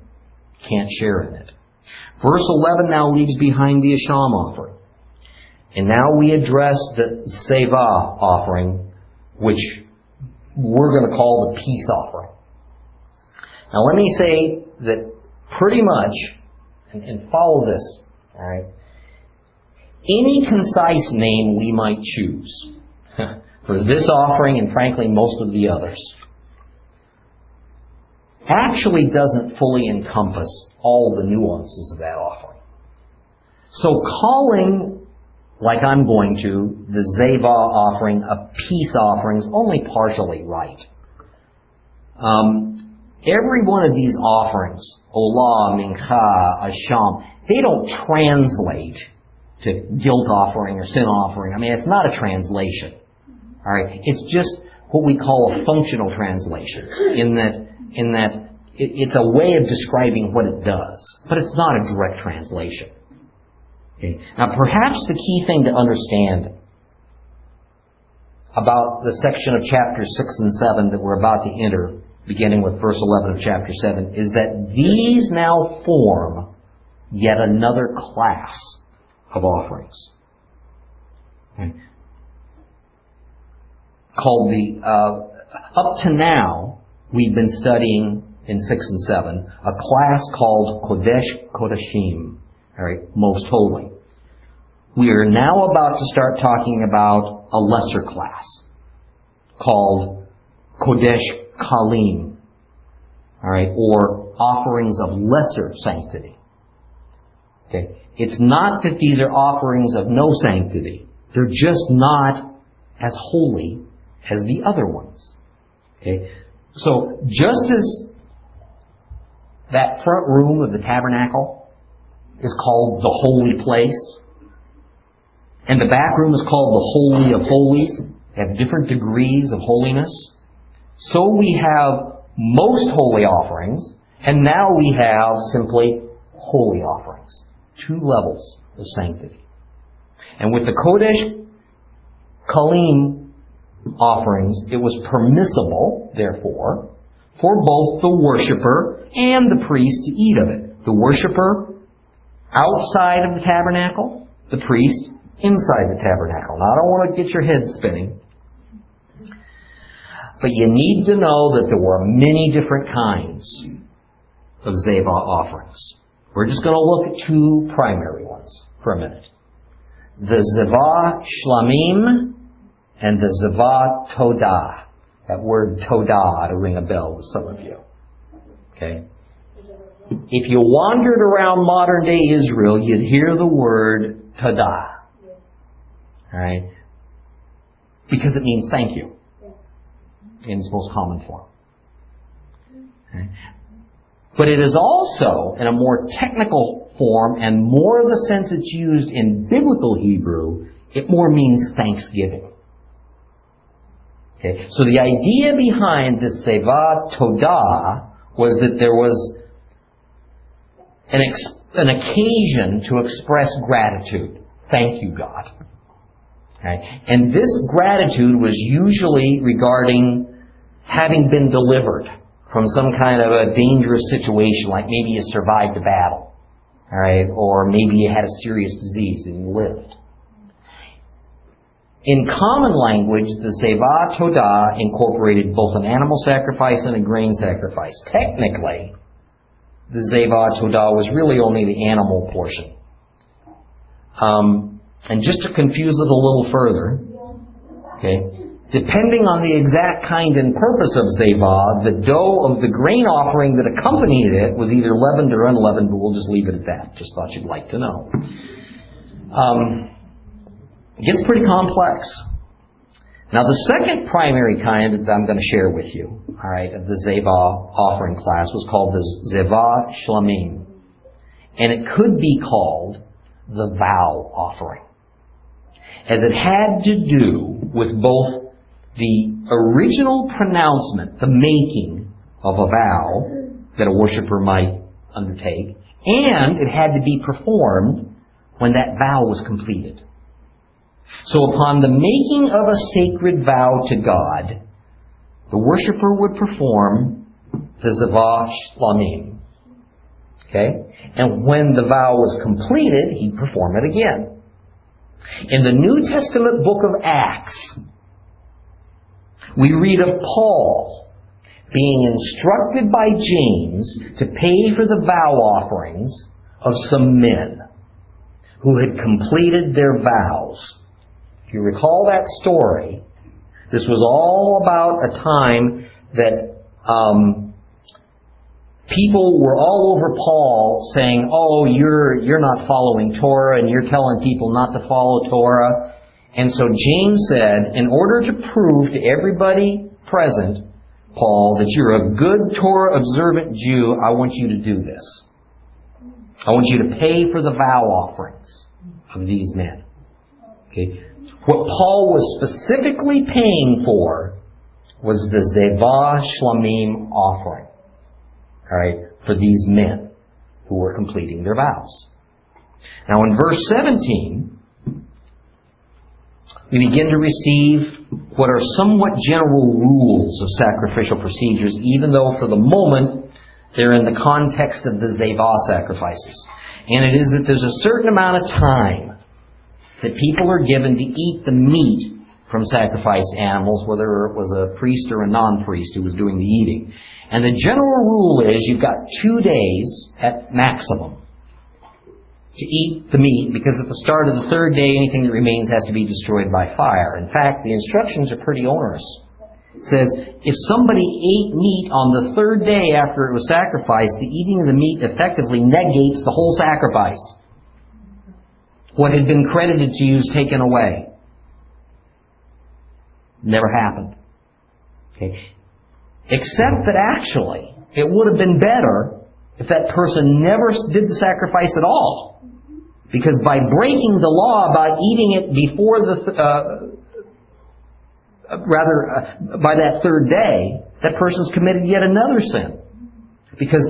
[0.70, 1.52] can't share in it.
[2.22, 4.76] Verse 11 now leaves behind the Asham offering.
[5.76, 8.92] And now we address the Zeva offering,
[9.36, 9.60] which
[10.56, 12.30] we're going to call the peace offering.
[13.74, 15.14] Now let me say that
[15.58, 16.14] pretty much,
[16.92, 18.04] and, and follow this,
[18.36, 18.66] alright,
[20.04, 22.72] any concise name we might choose
[23.66, 26.16] for this offering and frankly most of the others
[28.50, 30.50] actually doesn't fully encompass
[30.82, 32.60] all the nuances of that offering.
[33.72, 35.01] So calling,
[35.62, 40.80] like I'm going to, the Zeva offering a peace offering is only partially right.
[42.18, 44.82] Um, every one of these offerings,
[45.14, 48.98] Olah, Mincha, Asham, they don't translate
[49.64, 51.54] to guilt offering or sin offering.
[51.54, 52.96] I mean, it's not a translation.
[53.64, 54.50] All right, it's just
[54.90, 57.54] what we call a functional translation, in that
[57.94, 58.34] in that
[58.74, 62.90] it, it's a way of describing what it does, but it's not a direct translation.
[64.02, 64.20] Okay.
[64.36, 66.58] Now, perhaps the key thing to understand
[68.56, 72.82] about the section of chapters six and seven that we're about to enter, beginning with
[72.82, 76.56] verse eleven of chapter seven, is that these now form
[77.12, 78.58] yet another class
[79.36, 80.10] of offerings.
[81.54, 81.74] Okay.
[84.18, 86.82] Called the, uh, up to now,
[87.14, 92.40] we've been studying in 6 and 7, a class called Kodesh Kodashim,
[92.78, 93.91] alright, most holy.
[94.96, 98.44] We are now about to start talking about a lesser class
[99.58, 100.28] called
[100.82, 101.22] Kodesh
[101.58, 102.36] Kalim,
[103.42, 106.36] alright, or offerings of lesser sanctity.
[107.70, 108.02] Okay.
[108.18, 111.08] It's not that these are offerings of no sanctity.
[111.34, 112.54] They're just not
[113.00, 113.80] as holy
[114.30, 115.36] as the other ones.
[116.02, 116.32] Okay?
[116.74, 118.10] So, just as
[119.72, 121.70] that front room of the tabernacle
[122.42, 124.21] is called the holy place,
[125.72, 127.96] and the back room is called the Holy of Holies,
[128.36, 130.12] they have different degrees of holiness,
[130.98, 136.02] so we have most holy offerings, and now we have simply
[136.34, 137.46] holy offerings
[137.88, 139.40] two levels of sanctity.
[140.40, 141.48] And with the Kodesh
[142.50, 143.32] Kalim
[143.98, 146.90] offerings, it was permissible, therefore,
[147.40, 150.84] for both the worshiper and the priest to eat of it.
[150.84, 151.76] The worshiper
[152.52, 155.12] outside of the tabernacle, the priest
[155.44, 156.58] inside the tabernacle.
[156.58, 158.20] Now, I don't want to get your head spinning,
[160.42, 163.66] but you need to know that there were many different kinds
[164.64, 165.78] of Zeva offerings.
[166.36, 169.26] We're just going to look at two primary ones for a minute.
[170.20, 172.34] The Zeva Shlamim
[173.02, 174.86] and the Zeva Todah.
[175.28, 177.78] That word Todah to ring a bell with some of you.
[178.76, 179.06] Okay?
[180.10, 184.91] If you wandered around modern day Israel, you'd hear the word Todah.
[186.34, 186.70] Alright?
[188.10, 189.16] Because it means thank you.
[190.44, 191.46] In its most common form.
[193.10, 193.30] Okay?
[194.38, 198.72] But it is also, in a more technical form and more of the sense it's
[198.74, 202.52] used in biblical Hebrew, it more means thanksgiving.
[204.40, 204.66] Okay?
[204.70, 209.40] So the idea behind the Zeva Todah was that there was
[211.10, 214.44] an, ex- an occasion to express gratitude.
[214.72, 215.44] Thank you, God.
[216.62, 217.02] Okay?
[217.08, 220.30] And this gratitude was usually regarding
[220.86, 222.06] having been delivered
[222.54, 226.36] from some kind of a dangerous situation, like maybe you survived a battle,
[226.92, 229.96] all right, or maybe you had a serious disease and you lived.
[232.04, 237.94] In common language, the Zeva Todah incorporated both an animal sacrifice and a grain sacrifice.
[238.08, 238.94] Technically,
[239.92, 242.76] the Zeva Todah was really only the animal portion.
[244.20, 244.71] Um,
[245.10, 247.00] and just to confuse it a little further,
[247.98, 253.04] okay, Depending on the exact kind and purpose of zeva, the dough of the grain
[253.04, 256.66] offering that accompanied it was either leavened or unleavened, but we'll just leave it at
[256.72, 256.96] that.
[256.96, 258.08] Just thought you'd like to know.
[259.28, 259.92] Um,
[260.96, 262.08] it gets pretty complex.
[263.36, 266.88] Now, the second primary kind that I'm going to share with you, all right, of
[266.88, 269.04] the zeva offering class was called the
[269.36, 270.64] zeva shlamim,
[271.60, 273.04] and it could be called
[273.52, 274.84] the vow offering,
[276.10, 278.54] as it had to do with both
[278.98, 282.12] the original pronouncement, the making
[282.44, 283.42] of a vow
[283.78, 284.82] that a worshiper might
[285.16, 288.16] undertake, and it had to be performed
[288.58, 290.02] when that vow was completed.
[291.26, 294.62] So upon the making of a sacred vow to God,
[295.52, 299.40] the worshiper would perform the Zeva Shlamim.
[300.48, 300.68] Okay?
[301.16, 304.41] And when the vow was completed, he'd perform it again.
[305.50, 307.80] In the New Testament book of Acts,
[309.58, 311.10] we read of Paul
[311.74, 316.12] being instructed by James to pay for the vow offerings
[316.62, 317.62] of some men
[318.60, 320.80] who had completed their vows.
[321.48, 323.02] If you recall that story,
[323.72, 327.41] this was all about a time that um,
[328.96, 334.22] people were all over Paul saying, "Oh, you're you're not following Torah, and you're telling
[334.24, 335.96] people not to follow Torah."
[336.36, 340.66] And so James said, in order to prove to everybody present,
[341.14, 345.28] Paul, that you're a good Torah observant Jew, I want you to do this.
[346.48, 348.66] I want you to pay for the vow offerings
[349.14, 349.84] of these men.
[350.70, 351.04] Okay?
[351.46, 354.38] What Paul was specifically paying for
[355.04, 357.68] was the Zeva Shlamim offering.
[358.72, 359.12] Alright?
[359.26, 360.12] For these men
[360.68, 362.08] who were completing their vows.
[363.10, 364.58] Now in verse 17,
[366.72, 372.48] we begin to receive what are somewhat general rules of sacrificial procedures, even though for
[372.48, 373.30] the moment
[373.76, 376.48] they're in the context of the Zeva sacrifices.
[376.88, 379.18] And it is that there's a certain amount of time
[380.02, 384.78] that people are given to eat the meat from sacrificed animals, whether it was a
[384.80, 386.94] priest or a non-priest who was doing the eating.
[387.32, 389.88] And the general rule is you've got two days
[390.20, 391.24] at maximum
[392.52, 395.72] to eat the meat because at the start of the third day, anything that remains
[395.72, 397.16] has to be destroyed by fire.
[397.16, 399.04] In fact, the instructions are pretty onerous.
[399.74, 400.08] It says,
[400.44, 404.68] if somebody ate meat on the third day after it was sacrificed, the eating of
[404.68, 407.24] the meat effectively negates the whole sacrifice.
[408.96, 411.08] What had been credited to you is taken away.
[413.42, 414.18] Never happened.
[415.16, 415.56] Okay.
[416.30, 419.22] Except that actually, it would have been better
[419.60, 422.42] if that person never did the sacrifice at all.
[423.12, 426.64] Because by breaking the law about eating it before the, uh,
[428.66, 432.80] rather, uh, by that third day, that person's committed yet another sin.
[433.60, 433.84] Because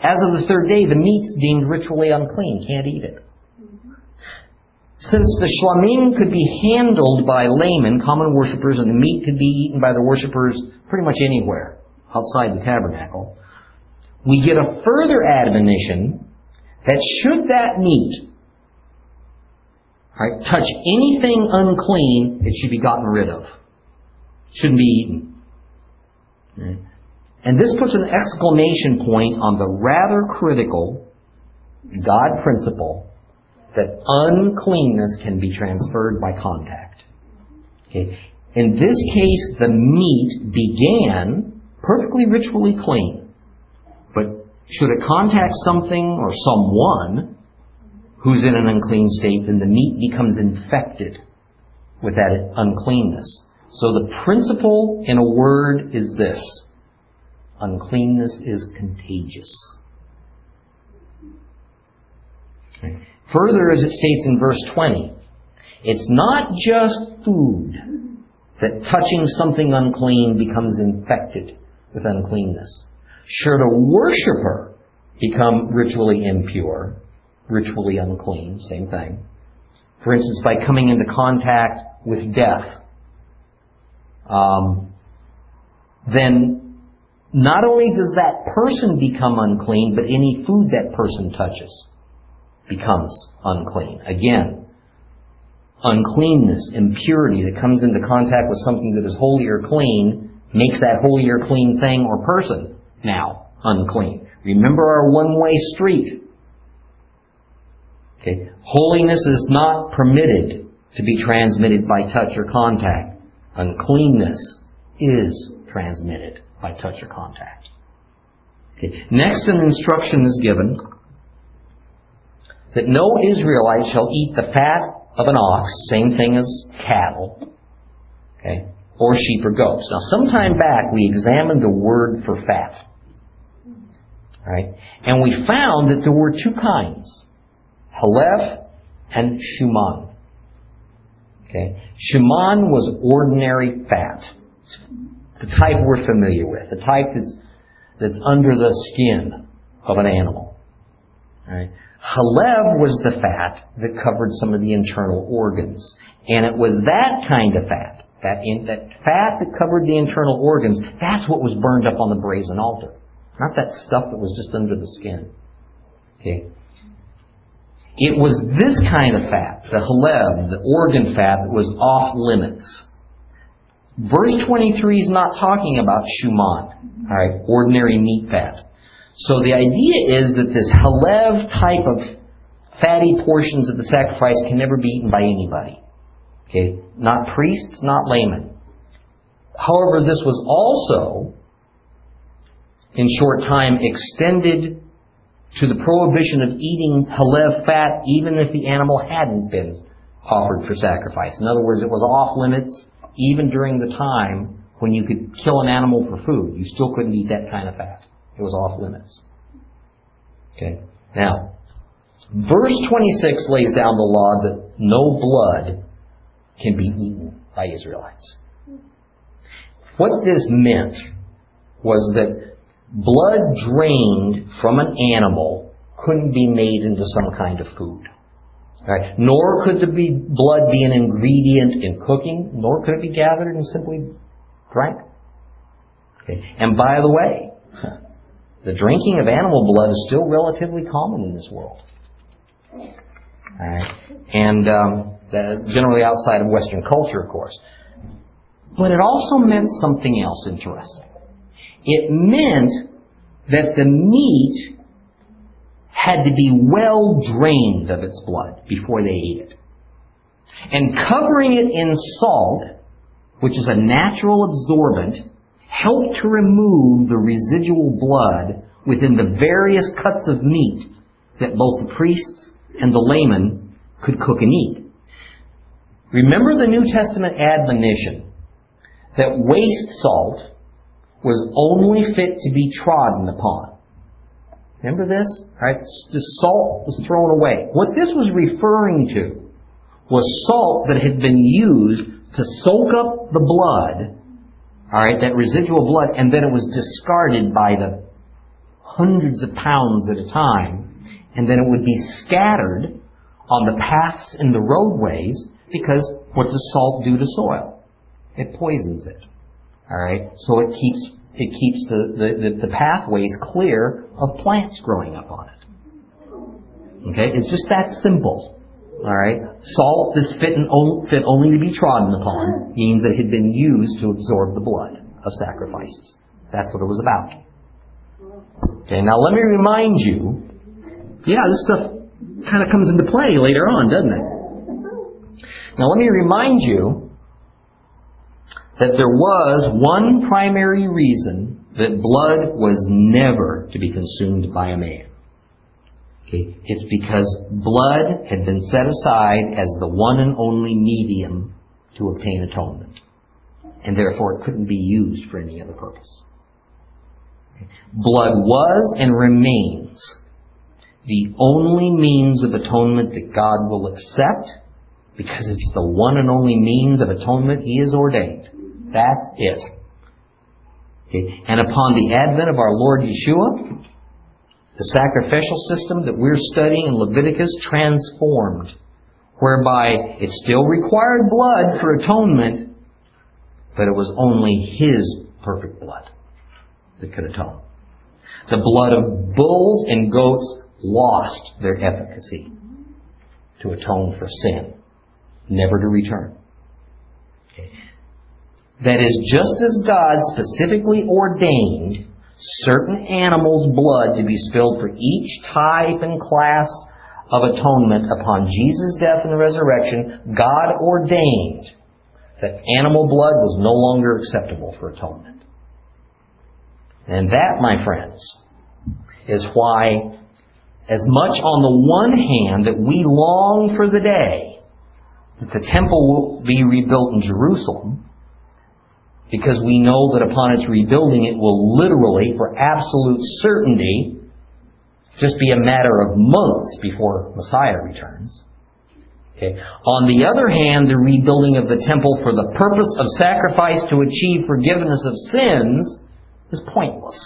[0.00, 3.18] as of the third day, the meat's deemed ritually unclean, can't eat it.
[5.00, 9.66] Since the shlamim could be handled by laymen, common worshippers, and the meat could be
[9.66, 11.77] eaten by the worshippers pretty much anywhere
[12.14, 13.38] outside the tabernacle,
[14.26, 16.28] we get a further admonition
[16.86, 18.28] that should that meat
[20.18, 23.44] right, touch anything unclean, it should be gotten rid of.
[24.54, 25.34] Shouldn't be eaten.
[27.44, 31.06] And this puts an exclamation point on the rather critical
[32.04, 33.08] God principle
[33.76, 37.04] that uncleanness can be transferred by contact.
[37.88, 38.18] Okay.
[38.54, 41.47] In this case, the meat began
[41.88, 43.32] perfectly ritually clean.
[44.14, 44.26] But
[44.68, 47.36] should it contact something or someone
[48.18, 51.18] who's in an unclean state, then the meat becomes infected
[52.02, 53.46] with that uncleanness.
[53.70, 56.38] So the principle in a word is this
[57.60, 59.76] uncleanness is contagious.
[63.32, 65.12] Further, as it states in verse 20,
[65.84, 67.74] it's not just food
[68.60, 71.58] that touching something unclean becomes infected
[71.94, 72.86] with uncleanness.
[73.26, 74.74] Should a worshiper
[75.20, 76.96] become ritually impure,
[77.48, 79.24] ritually unclean, same thing.
[80.04, 82.82] For instance, by coming into contact with death,
[84.28, 84.94] um,
[86.12, 86.78] then
[87.32, 91.88] not only does that person become unclean, but any food that person touches
[92.68, 94.00] becomes unclean.
[94.06, 94.66] Again,
[95.82, 101.00] uncleanness, impurity that comes into contact with something that is holy or clean makes that
[101.02, 104.28] holy or clean thing or person now unclean.
[104.44, 106.22] Remember our one-way street.
[108.20, 108.50] Okay.
[108.62, 113.20] Holiness is not permitted to be transmitted by touch or contact.
[113.56, 114.64] Uncleanness
[114.98, 117.68] is transmitted by touch or contact.
[118.76, 119.04] Okay.
[119.10, 120.78] Next, an instruction is given
[122.74, 127.52] that no Israelite shall eat the fat of an ox, same thing as cattle,
[128.38, 128.68] okay,
[128.98, 129.88] or sheep or goats.
[129.90, 132.86] Now, some time back we examined the word for fat,
[134.46, 134.74] right,
[135.04, 137.26] and we found that there were two kinds,
[137.92, 138.66] halev
[139.14, 140.14] and shuman.
[141.48, 141.82] Okay,
[142.12, 144.22] shuman was ordinary fat,
[145.40, 147.36] the type we're familiar with, the type that's
[148.00, 149.46] that's under the skin
[149.84, 150.56] of an animal.
[151.48, 151.70] Right?
[151.98, 155.96] Halev was the fat that covered some of the internal organs.
[156.28, 160.40] And it was that kind of fat, that, in, that fat that covered the internal
[160.42, 162.94] organs, that's what was burned up on the brazen altar.
[163.38, 165.30] Not that stuff that was just under the skin.
[166.20, 166.50] Okay.
[167.98, 172.62] It was this kind of fat, the halev, the organ fat, that was off limits.
[173.98, 178.54] Verse 23 is not talking about shuman, alright, ordinary meat fat.
[179.26, 182.18] So the idea is that this halev type of
[182.80, 185.82] fatty portions of the sacrifice can never be eaten by anybody.
[186.48, 186.78] Okay?
[186.96, 188.56] Not priests, not laymen.
[189.56, 191.34] However, this was also,
[192.94, 194.82] in short time, extended
[195.60, 199.84] to the prohibition of eating halev fat even if the animal hadn't been
[200.22, 201.36] offered for sacrifice.
[201.40, 202.86] In other words, it was off limits
[203.16, 206.56] even during the time when you could kill an animal for food.
[206.56, 208.04] You still couldn't eat that kind of fat.
[208.38, 209.24] It was off limits.
[210.56, 210.80] Okay.
[211.16, 211.56] Now,
[212.30, 215.87] verse 26 lays down the law that no blood
[216.60, 218.36] can be eaten by Israelites.
[219.96, 220.96] What this meant
[221.82, 222.56] was that
[222.92, 228.04] blood drained from an animal couldn't be made into some kind of food.
[228.86, 229.18] Right?
[229.18, 233.66] Nor could the blood be an ingredient in cooking, nor could it be gathered and
[233.66, 234.10] simply
[234.72, 234.98] drank.
[236.22, 236.54] Okay.
[236.58, 237.50] And by the way,
[238.64, 241.82] the drinking of animal blood is still relatively common in this world.
[243.58, 243.92] Right?
[244.32, 247.58] And um, generally outside of Western culture, of course.
[248.76, 251.08] But it also meant something else interesting.
[251.84, 252.70] It meant
[253.50, 254.78] that the meat
[255.90, 259.54] had to be well drained of its blood before they ate it.
[260.70, 262.62] And covering it in salt,
[263.40, 265.16] which is a natural absorbent,
[265.68, 270.84] helped to remove the residual blood within the various cuts of meat
[271.40, 274.87] that both the priests and the laymen could cook and eat.
[276.12, 278.32] Remember the New Testament admonition
[279.16, 280.56] that waste salt
[281.22, 283.76] was only fit to be trodden upon.
[284.82, 285.26] Remember this?
[285.60, 285.78] Right?
[285.78, 287.68] The salt was thrown away.
[287.72, 289.50] What this was referring to
[290.08, 292.04] was salt that had been used
[292.36, 294.18] to soak up the blood
[294.90, 298.08] all right, that residual blood, and then it was discarded by the
[298.80, 301.04] hundreds of pounds at a time,
[301.36, 302.98] and then it would be scattered
[303.50, 305.36] on the paths and the roadways
[305.72, 306.04] because
[306.34, 307.82] what does salt do to soil?
[308.36, 309.24] It poisons it.
[309.90, 315.14] All right, so it keeps it keeps the, the, the, pathways clear of plants growing
[315.14, 315.62] up on it.
[317.10, 318.58] Okay, it's just that simple.
[319.04, 320.66] All right, salt is fit, and
[321.08, 324.98] fit only to be trodden upon means it had been used to absorb the blood
[325.24, 326.16] of sacrifices.
[326.52, 327.30] That's what it was about.
[328.84, 330.42] Okay, now let me remind you.
[331.24, 331.92] Yeah, this stuff
[332.50, 334.37] kind of comes into play later on, doesn't it?
[335.78, 337.10] Now let me remind you
[338.80, 344.76] that there was one primary reason that blood was never to be consumed by a
[344.76, 345.06] man.
[346.26, 346.56] Okay?
[346.64, 351.54] It's because blood had been set aside as the one and only medium
[351.96, 353.00] to obtain atonement.
[353.84, 356.22] And therefore it couldn't be used for any other purpose.
[357.92, 360.00] Blood was and remains
[361.06, 364.50] the only means of atonement that God will accept
[365.18, 368.46] because it's the one and only means of atonement He has ordained.
[368.94, 369.60] That's it.
[371.08, 371.42] Okay.
[371.48, 373.82] And upon the advent of our Lord Yeshua,
[374.78, 378.70] the sacrificial system that we're studying in Leviticus transformed,
[379.40, 382.76] whereby it still required blood for atonement,
[383.76, 386.08] but it was only His perfect blood
[387.00, 387.60] that could atone.
[388.50, 392.52] The blood of bulls and goats lost their efficacy
[393.62, 394.77] to atone for sin,
[395.50, 396.38] never to return.
[398.84, 402.06] That is, just as God specifically ordained
[402.38, 406.70] certain animals' blood to be spilled for each type and class
[407.30, 411.66] of atonement upon Jesus' death and resurrection, God ordained
[412.40, 415.42] that animal blood was no longer acceptable for atonement.
[417.08, 418.20] And that, my friends,
[419.26, 420.18] is why,
[420.88, 424.47] as much on the one hand that we long for the day
[425.40, 428.04] that the temple will be rebuilt in Jerusalem,
[429.30, 434.16] because we know that upon its rebuilding it will literally, for absolute certainty,
[435.20, 438.44] just be a matter of months before Messiah returns.
[439.36, 439.54] Okay.
[439.84, 444.02] On the other hand, the rebuilding of the temple for the purpose of sacrifice to
[444.02, 446.02] achieve forgiveness of sins
[446.50, 447.18] is pointless.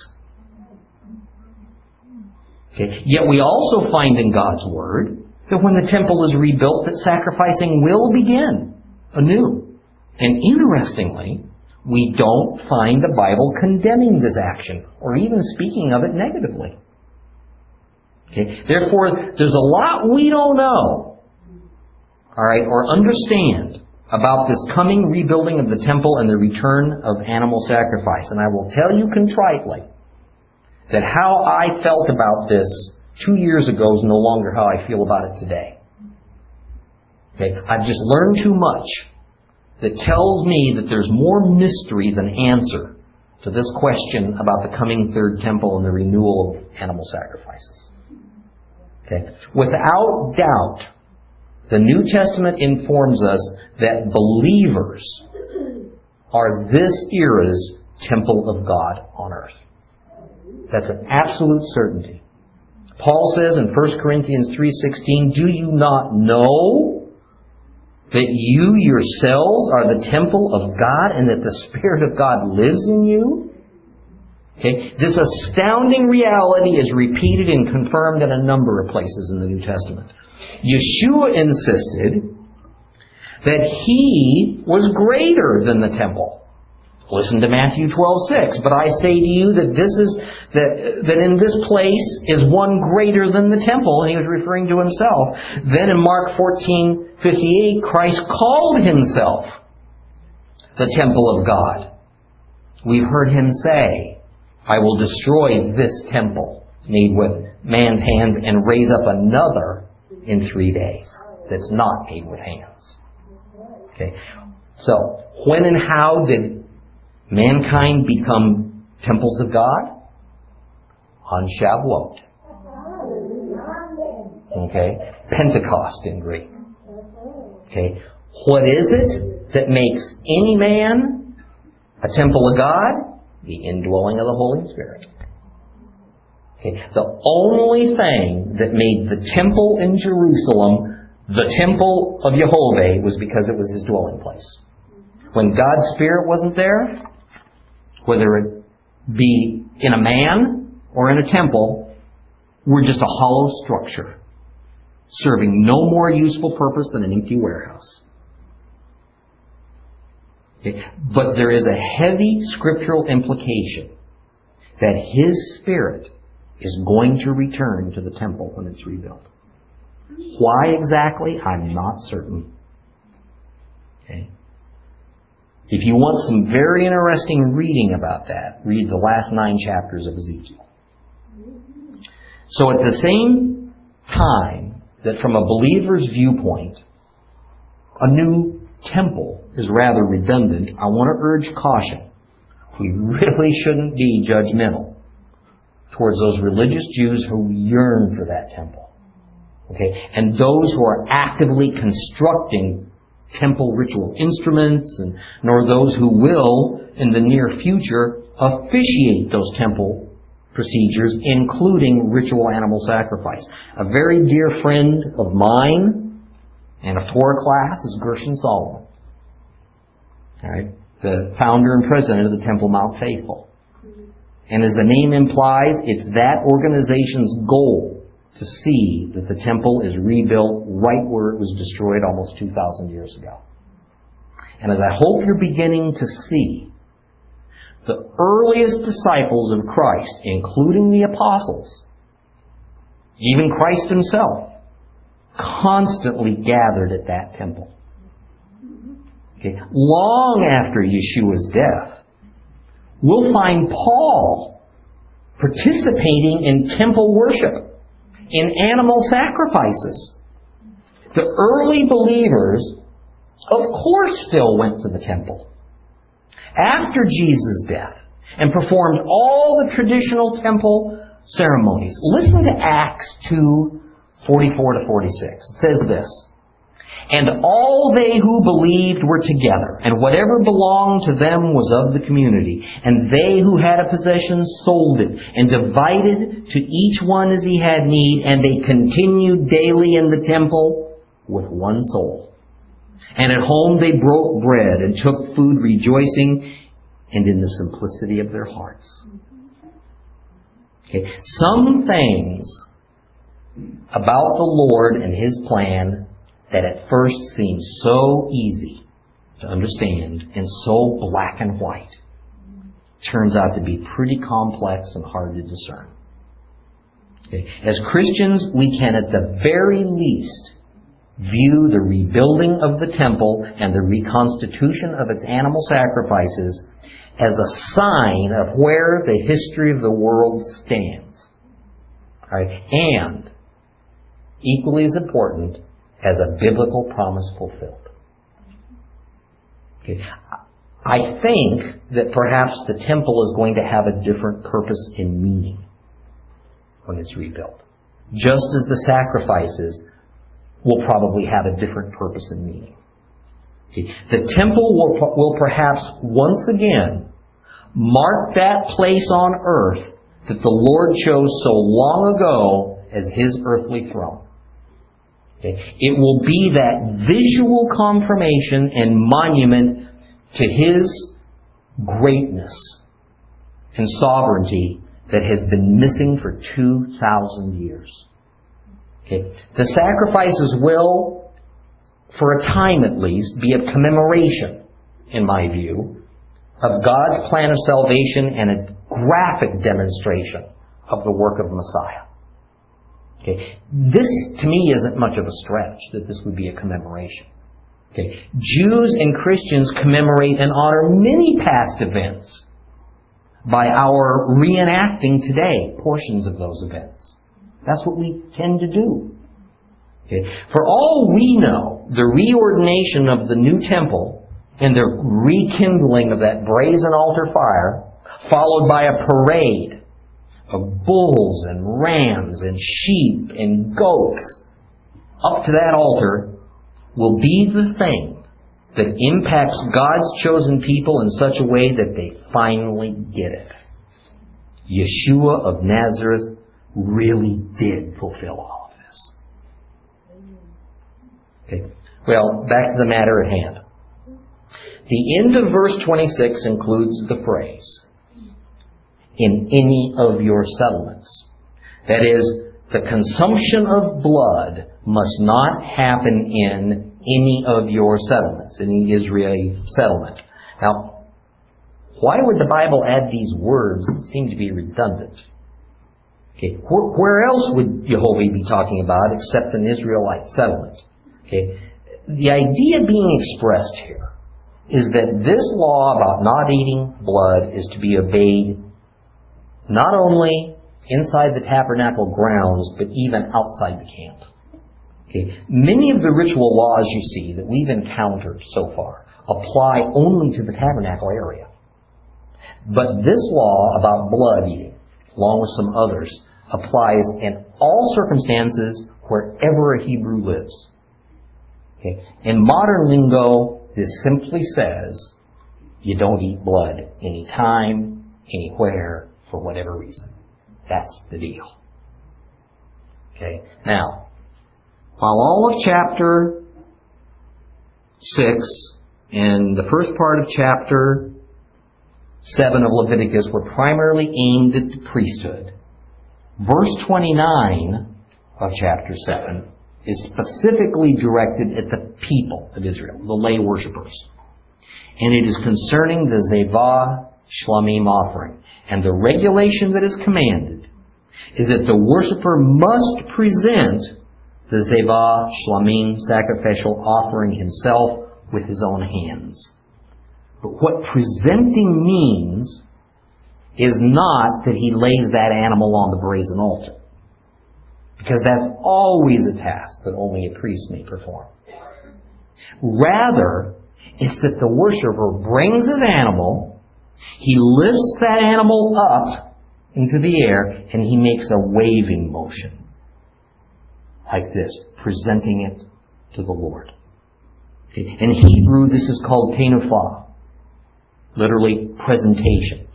[2.75, 3.03] Okay.
[3.07, 5.22] Yet we also find in God's Word
[5.53, 8.73] that when the temple is rebuilt, that sacrificing will begin
[9.13, 9.79] anew.
[10.19, 11.45] And interestingly,
[11.85, 16.73] we don't find the Bible condemning this action or even speaking of it negatively.
[18.33, 18.65] Okay?
[18.67, 21.21] Therefore, there's a lot we don't know,
[22.33, 27.21] all right, or understand about this coming rebuilding of the temple and the return of
[27.29, 28.25] animal sacrifice.
[28.31, 29.85] And I will tell you contritely
[30.93, 32.69] that how I felt about this
[33.25, 35.79] two years ago is no longer how I feel about it today.
[37.35, 37.55] Okay?
[37.69, 38.87] I've just learned too much
[39.81, 42.97] that tells me that there's more mystery than answer
[43.45, 47.91] to this question about the coming third temple and the renewal of animal sacrifices.
[49.07, 49.25] Okay?
[49.55, 50.79] Without doubt,
[51.71, 53.41] the New Testament informs us
[53.81, 55.03] that believers
[56.33, 59.55] are this era's temple of God on earth.
[60.71, 62.22] That's an absolute certainty.
[62.99, 67.09] Paul says in 1 Corinthians 3:16, "Do you not know
[68.13, 72.89] that you yourselves are the temple of God and that the Spirit of God lives
[72.89, 73.51] in you?
[74.59, 74.93] Okay?
[74.99, 79.65] This astounding reality is repeated and confirmed in a number of places in the New
[79.65, 80.13] Testament.
[80.63, 82.37] Yeshua insisted
[83.45, 86.42] that he was greater than the temple.
[87.13, 88.65] Listen to Matthew 12:6.
[88.65, 90.11] But I say to you that this is
[90.57, 94.67] that that in this place is one greater than the temple, and he was referring
[94.69, 95.37] to himself.
[95.77, 99.45] Then in Mark 14:58, Christ called himself
[100.79, 101.91] the temple of God.
[102.87, 104.19] We've heard him say,
[104.67, 109.85] I will destroy this temple made with man's hands and raise up another
[110.25, 111.07] in three days
[111.51, 112.99] that's not made with hands.
[113.95, 114.17] Okay.
[114.81, 116.62] So, when and how did
[117.33, 120.05] mankind become temples of God?
[121.25, 122.19] On Shavuot.
[124.69, 124.99] Okay?
[125.31, 126.51] Pentecost in Greek.
[127.67, 128.03] Okay?
[128.47, 131.35] What is it that makes any man
[132.03, 133.19] a temple of God?
[133.45, 135.07] The indwelling of the Holy Spirit.
[136.61, 136.79] Okay?
[136.95, 140.93] The only thing that made the temple in Jerusalem
[141.29, 144.45] the temple of Jehovah was because it was his dwelling place.
[145.33, 146.93] When God's Spirit wasn't there,
[148.05, 148.65] whether it
[149.13, 151.95] be in a man or in a temple,
[152.67, 154.19] we're just a hollow structure.
[155.09, 158.03] serving no more useful purpose than an empty warehouse.
[160.61, 160.83] Okay?
[161.15, 163.91] But there is a heavy scriptural implication
[164.81, 166.09] that His Spirit
[166.61, 169.27] is going to return to the temple when it's rebuilt.
[170.39, 171.39] Why exactly?
[171.45, 172.53] I'm not certain.
[174.05, 174.31] Okay?
[175.73, 180.13] If you want some very interesting reading about that, read the last nine chapters of
[180.13, 180.69] Ezekiel.
[182.51, 183.73] So at the same
[184.07, 186.77] time that from a believer's viewpoint,
[187.99, 192.11] a new temple is rather redundant, I want to urge caution.
[192.79, 194.97] We really shouldn't be judgmental
[195.97, 198.91] towards those religious Jews who yearn for that temple.
[199.71, 199.91] Okay?
[200.15, 202.92] And those who are actively constructing
[203.39, 210.09] temple ritual instruments, and nor those who will, in the near future, officiate those temple
[210.55, 213.47] procedures, including ritual animal sacrifice.
[213.77, 216.21] A very dear friend of mine
[216.83, 218.87] and a Torah class is Gershon Salomon.
[220.43, 220.71] All right?
[221.03, 223.49] The founder and president of the Temple Mount Faithful.
[224.51, 227.92] And as the name implies, it's that organization's goal
[228.39, 233.17] to see that the temple is rebuilt right where it was destroyed almost 2,000 years
[233.19, 233.39] ago.
[234.61, 236.69] And as I hope you're beginning to see,
[237.87, 241.85] the earliest disciples of Christ, including the apostles,
[243.19, 244.53] even Christ himself,
[245.37, 247.71] constantly gathered at that temple.
[249.39, 249.57] Okay.
[249.73, 252.05] Long after Yeshua's death,
[253.03, 254.63] we'll find Paul
[255.41, 257.72] participating in temple worship
[258.33, 260.19] in animal sacrifices.
[261.15, 262.77] The early believers,
[263.51, 265.49] of course, still went to the temple
[266.57, 267.95] after Jesus' death
[268.39, 271.99] and performed all the traditional temple ceremonies.
[272.03, 273.81] Listen to Acts 2
[274.27, 275.33] 44 to 46.
[275.33, 276.32] It says this.
[277.11, 282.07] And all they who believed were together, and whatever belonged to them was of the
[282.07, 282.65] community.
[282.85, 287.59] And they who had a possession sold it, and divided to each one as he
[287.59, 292.33] had need, and they continued daily in the temple with one soul.
[293.17, 296.57] And at home they broke bread and took food rejoicing,
[297.13, 299.07] and in the simplicity of their hearts.
[300.89, 301.05] Okay.
[301.21, 302.47] Some things
[303.91, 306.07] about the Lord and His plan
[306.53, 308.85] that at first seems so easy
[309.41, 311.91] to understand and so black and white
[313.11, 315.89] turns out to be pretty complex and hard to discern.
[317.27, 317.49] Okay.
[317.65, 320.53] As Christians, we can at the very least
[321.19, 326.71] view the rebuilding of the temple and the reconstitution of its animal sacrifices
[327.19, 331.29] as a sign of where the history of the world stands.
[332.31, 332.63] Right?
[332.71, 333.31] And,
[334.43, 335.59] equally as important,
[336.05, 337.89] as a biblical promise fulfilled.
[339.83, 340.01] Okay.
[340.85, 345.65] I think that perhaps the temple is going to have a different purpose and meaning
[346.87, 347.61] when it's rebuilt.
[348.13, 349.89] Just as the sacrifices
[350.65, 352.77] will probably have a different purpose and meaning.
[353.71, 353.95] Okay.
[354.11, 357.09] The temple will, will perhaps once again
[357.75, 359.99] mark that place on earth
[360.29, 364.22] that the Lord chose so long ago as His earthly throne.
[365.43, 369.89] It will be that visual confirmation and monument
[370.35, 371.17] to His
[371.85, 372.53] greatness
[373.77, 374.81] and sovereignty
[375.11, 378.07] that has been missing for 2,000 years.
[379.05, 379.23] Okay.
[379.57, 381.33] The sacrifices will,
[382.19, 384.65] for a time at least, be a commemoration,
[385.11, 386.03] in my view,
[386.63, 390.47] of God's plan of salvation and a graphic demonstration
[390.89, 392.07] of the work of Messiah.
[393.23, 393.59] Okay.
[393.73, 394.09] This,
[394.41, 397.27] to me, isn't much of a stretch that this would be a commemoration.
[397.93, 398.25] Okay.
[398.35, 402.47] Jews and Christians commemorate and honor many past events
[403.45, 407.17] by our reenacting today portions of those events.
[407.67, 409.17] That's what we tend to do.
[410.07, 410.25] Okay.
[410.53, 416.45] For all we know, the reordination of the new temple and the rekindling of that
[416.45, 417.85] brazen altar fire,
[418.31, 419.82] followed by a parade
[420.53, 424.45] of bulls and rams and sheep and goats
[425.25, 426.35] up to that altar
[426.97, 428.23] will be the thing
[428.77, 433.53] that impacts God's chosen people in such a way that they finally get it.
[434.71, 436.39] Yeshua of Nazareth
[436.75, 439.15] really did fulfill all of this.
[441.47, 441.75] Okay.
[442.07, 443.59] Well, back to the matter at hand.
[444.89, 447.87] The end of verse 26 includes the phrase,
[449.19, 451.31] in any of your settlements.
[451.89, 452.23] That is,
[452.73, 460.21] the consumption of blood must not happen in any of your settlements, any Israeli settlement.
[460.61, 461.05] Now,
[462.01, 465.21] why would the Bible add these words that seem to be redundant?
[466.37, 470.79] Okay, where, else would Jehovah be talking about except an Israelite settlement?
[471.27, 471.61] Okay,
[472.09, 474.09] the idea being expressed here
[474.71, 478.62] is that this law about not eating blood is to be obeyed
[479.69, 480.57] not only
[480.89, 484.33] inside the tabernacle grounds, but even outside the camp.
[485.09, 485.39] Okay.
[485.49, 490.43] Many of the ritual laws you see that we've encountered so far apply only to
[490.43, 491.47] the tabernacle area.
[492.67, 494.75] But this law about blood eating,
[495.17, 496.11] along with some others,
[496.53, 500.71] applies in all circumstances wherever a Hebrew lives.
[501.79, 502.03] Okay.
[502.25, 505.15] In modern lingo, this simply says
[505.83, 510.15] you don't eat blood anytime, anywhere, for whatever reason.
[510.69, 511.59] That's the deal.
[513.17, 513.43] Okay.
[513.67, 514.09] Now,
[514.99, 516.45] while all of chapter
[518.01, 518.79] 6
[519.11, 521.11] and the first part of chapter
[522.23, 525.53] 7 of Leviticus were primarily aimed at the priesthood,
[526.39, 527.97] verse 29
[528.39, 529.49] of chapter 7
[529.87, 533.93] is specifically directed at the people of Israel, the lay worshippers.
[535.01, 538.42] And it is concerning the Zeva Shlamim offering.
[538.69, 540.69] And the regulation that is commanded
[541.37, 543.81] is that the worshiper must present
[544.51, 549.57] the Zeva Shlamim sacrificial offering himself with his own hands.
[550.43, 552.63] But what presenting means
[553.57, 556.81] is not that he lays that animal on the brazen altar.
[557.99, 561.29] Because that's always a task that only a priest may perform.
[562.61, 563.55] Rather,
[563.99, 566.52] it's that the worshiper brings his animal,
[567.19, 569.39] he lifts that animal up
[569.75, 572.59] into the air, and he makes a waving motion.
[574.07, 574.51] Like this,
[574.83, 575.63] presenting it
[576.17, 576.71] to the Lord.
[577.75, 580.07] In Hebrew, this is called tenufah,
[581.17, 582.69] literally presentation.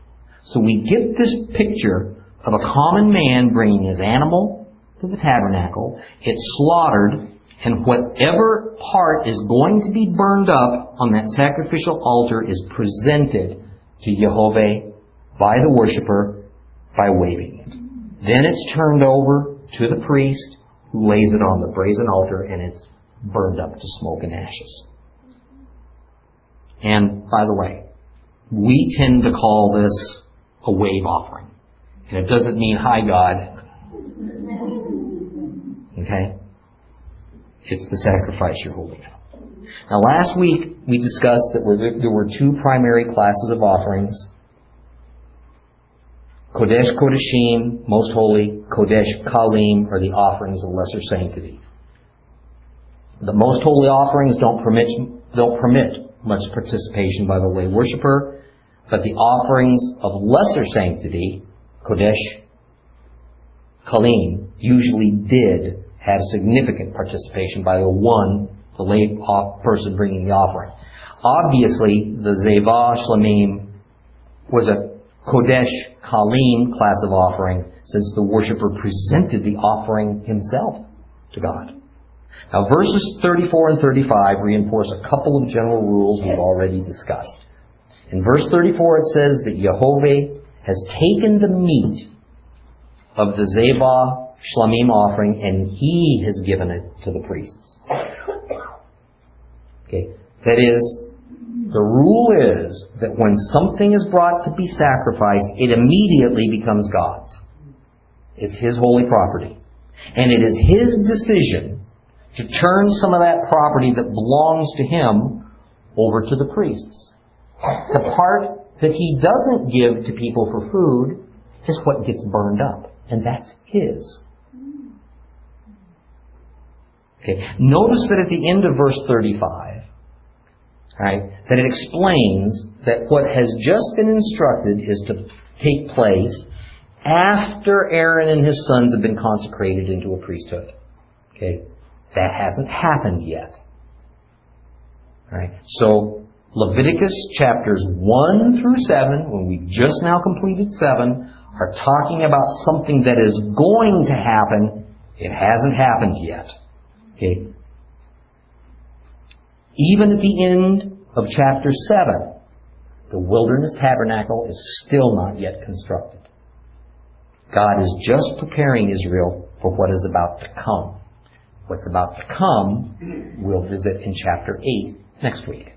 [0.46, 4.58] So we get this picture of a common man bringing his animal,
[5.02, 6.02] to the tabernacle.
[6.22, 7.30] It's slaughtered,
[7.64, 13.64] and whatever part is going to be burned up on that sacrificial altar is presented
[14.04, 14.92] to Jehovah
[15.40, 16.46] by the worshiper
[16.96, 17.72] by waving it.
[18.22, 20.58] Then it's turned over to the priest
[20.92, 22.88] who lays it on the brazen altar and it's
[23.24, 24.90] burned up to smoke and ashes.
[26.84, 27.84] And by the way,
[28.52, 30.24] we tend to call this
[30.66, 31.50] a wave offering.
[32.10, 33.58] And it doesn't mean, hi God,
[36.00, 36.36] Okay?
[37.66, 39.17] It's the sacrifice you're holding out.
[39.90, 41.64] Now, last week we discussed that
[42.02, 44.14] there were two primary classes of offerings
[46.58, 51.60] Kodesh Kodeshim, most holy, Kodesh Kalim, are the offerings of lesser sanctity.
[53.22, 54.88] The most holy offerings don't permit,
[55.36, 58.42] don't permit much participation by the lay worshiper,
[58.90, 61.44] but the offerings of lesser sanctity,
[61.86, 62.42] Kodesh
[63.86, 69.18] Kalim, usually did have significant participation by the one, the lay
[69.64, 70.72] person bringing the offering.
[71.24, 73.74] Obviously, the Zeva Shlamim
[74.52, 74.98] was a
[75.28, 75.72] Kodesh
[76.06, 80.86] Kalim class of offering since the worshiper presented the offering himself
[81.34, 81.74] to God.
[82.54, 87.46] Now, verses 34 and 35 reinforce a couple of general rules we've already discussed.
[88.12, 92.08] In verse 34, it says that Jehovah has taken the meat
[93.18, 97.80] of the Zeva shlamim offering, and he has given it to the priests.
[99.88, 100.12] Okay,
[100.44, 100.80] that is,
[101.72, 107.32] the rule is that when something is brought to be sacrificed, it immediately becomes God's.
[108.36, 109.58] It's His holy property.
[110.16, 111.86] And it is His decision
[112.36, 115.52] to turn some of that property that belongs to Him
[115.98, 117.16] over to the priests.
[117.62, 121.28] The part that He doesn't give to people for food
[121.68, 122.94] is what gets burned up.
[123.10, 124.24] And that's His.
[127.24, 127.42] Okay.
[127.60, 129.77] Notice that at the end of verse 35,
[131.00, 135.28] right, that it explains that what has just been instructed is to
[135.62, 136.34] take place
[137.06, 140.74] after Aaron and his sons have been consecrated into a priesthood.
[141.36, 141.62] Okay.
[142.16, 143.54] That hasn't happened yet.
[145.32, 145.52] Right.
[145.80, 152.48] So Leviticus chapters 1 through 7, when we just now completed 7, are talking about
[152.66, 154.86] something that is going to happen.
[155.18, 156.48] It hasn't happened yet.
[157.16, 157.54] Okay?
[159.78, 162.34] Even at the end of chapter 7,
[163.12, 166.22] the wilderness tabernacle is still not yet constructed.
[167.54, 171.00] God is just preparing Israel for what is about to come.
[171.68, 174.60] What's about to come, we'll visit in chapter
[174.90, 175.77] 8 next week.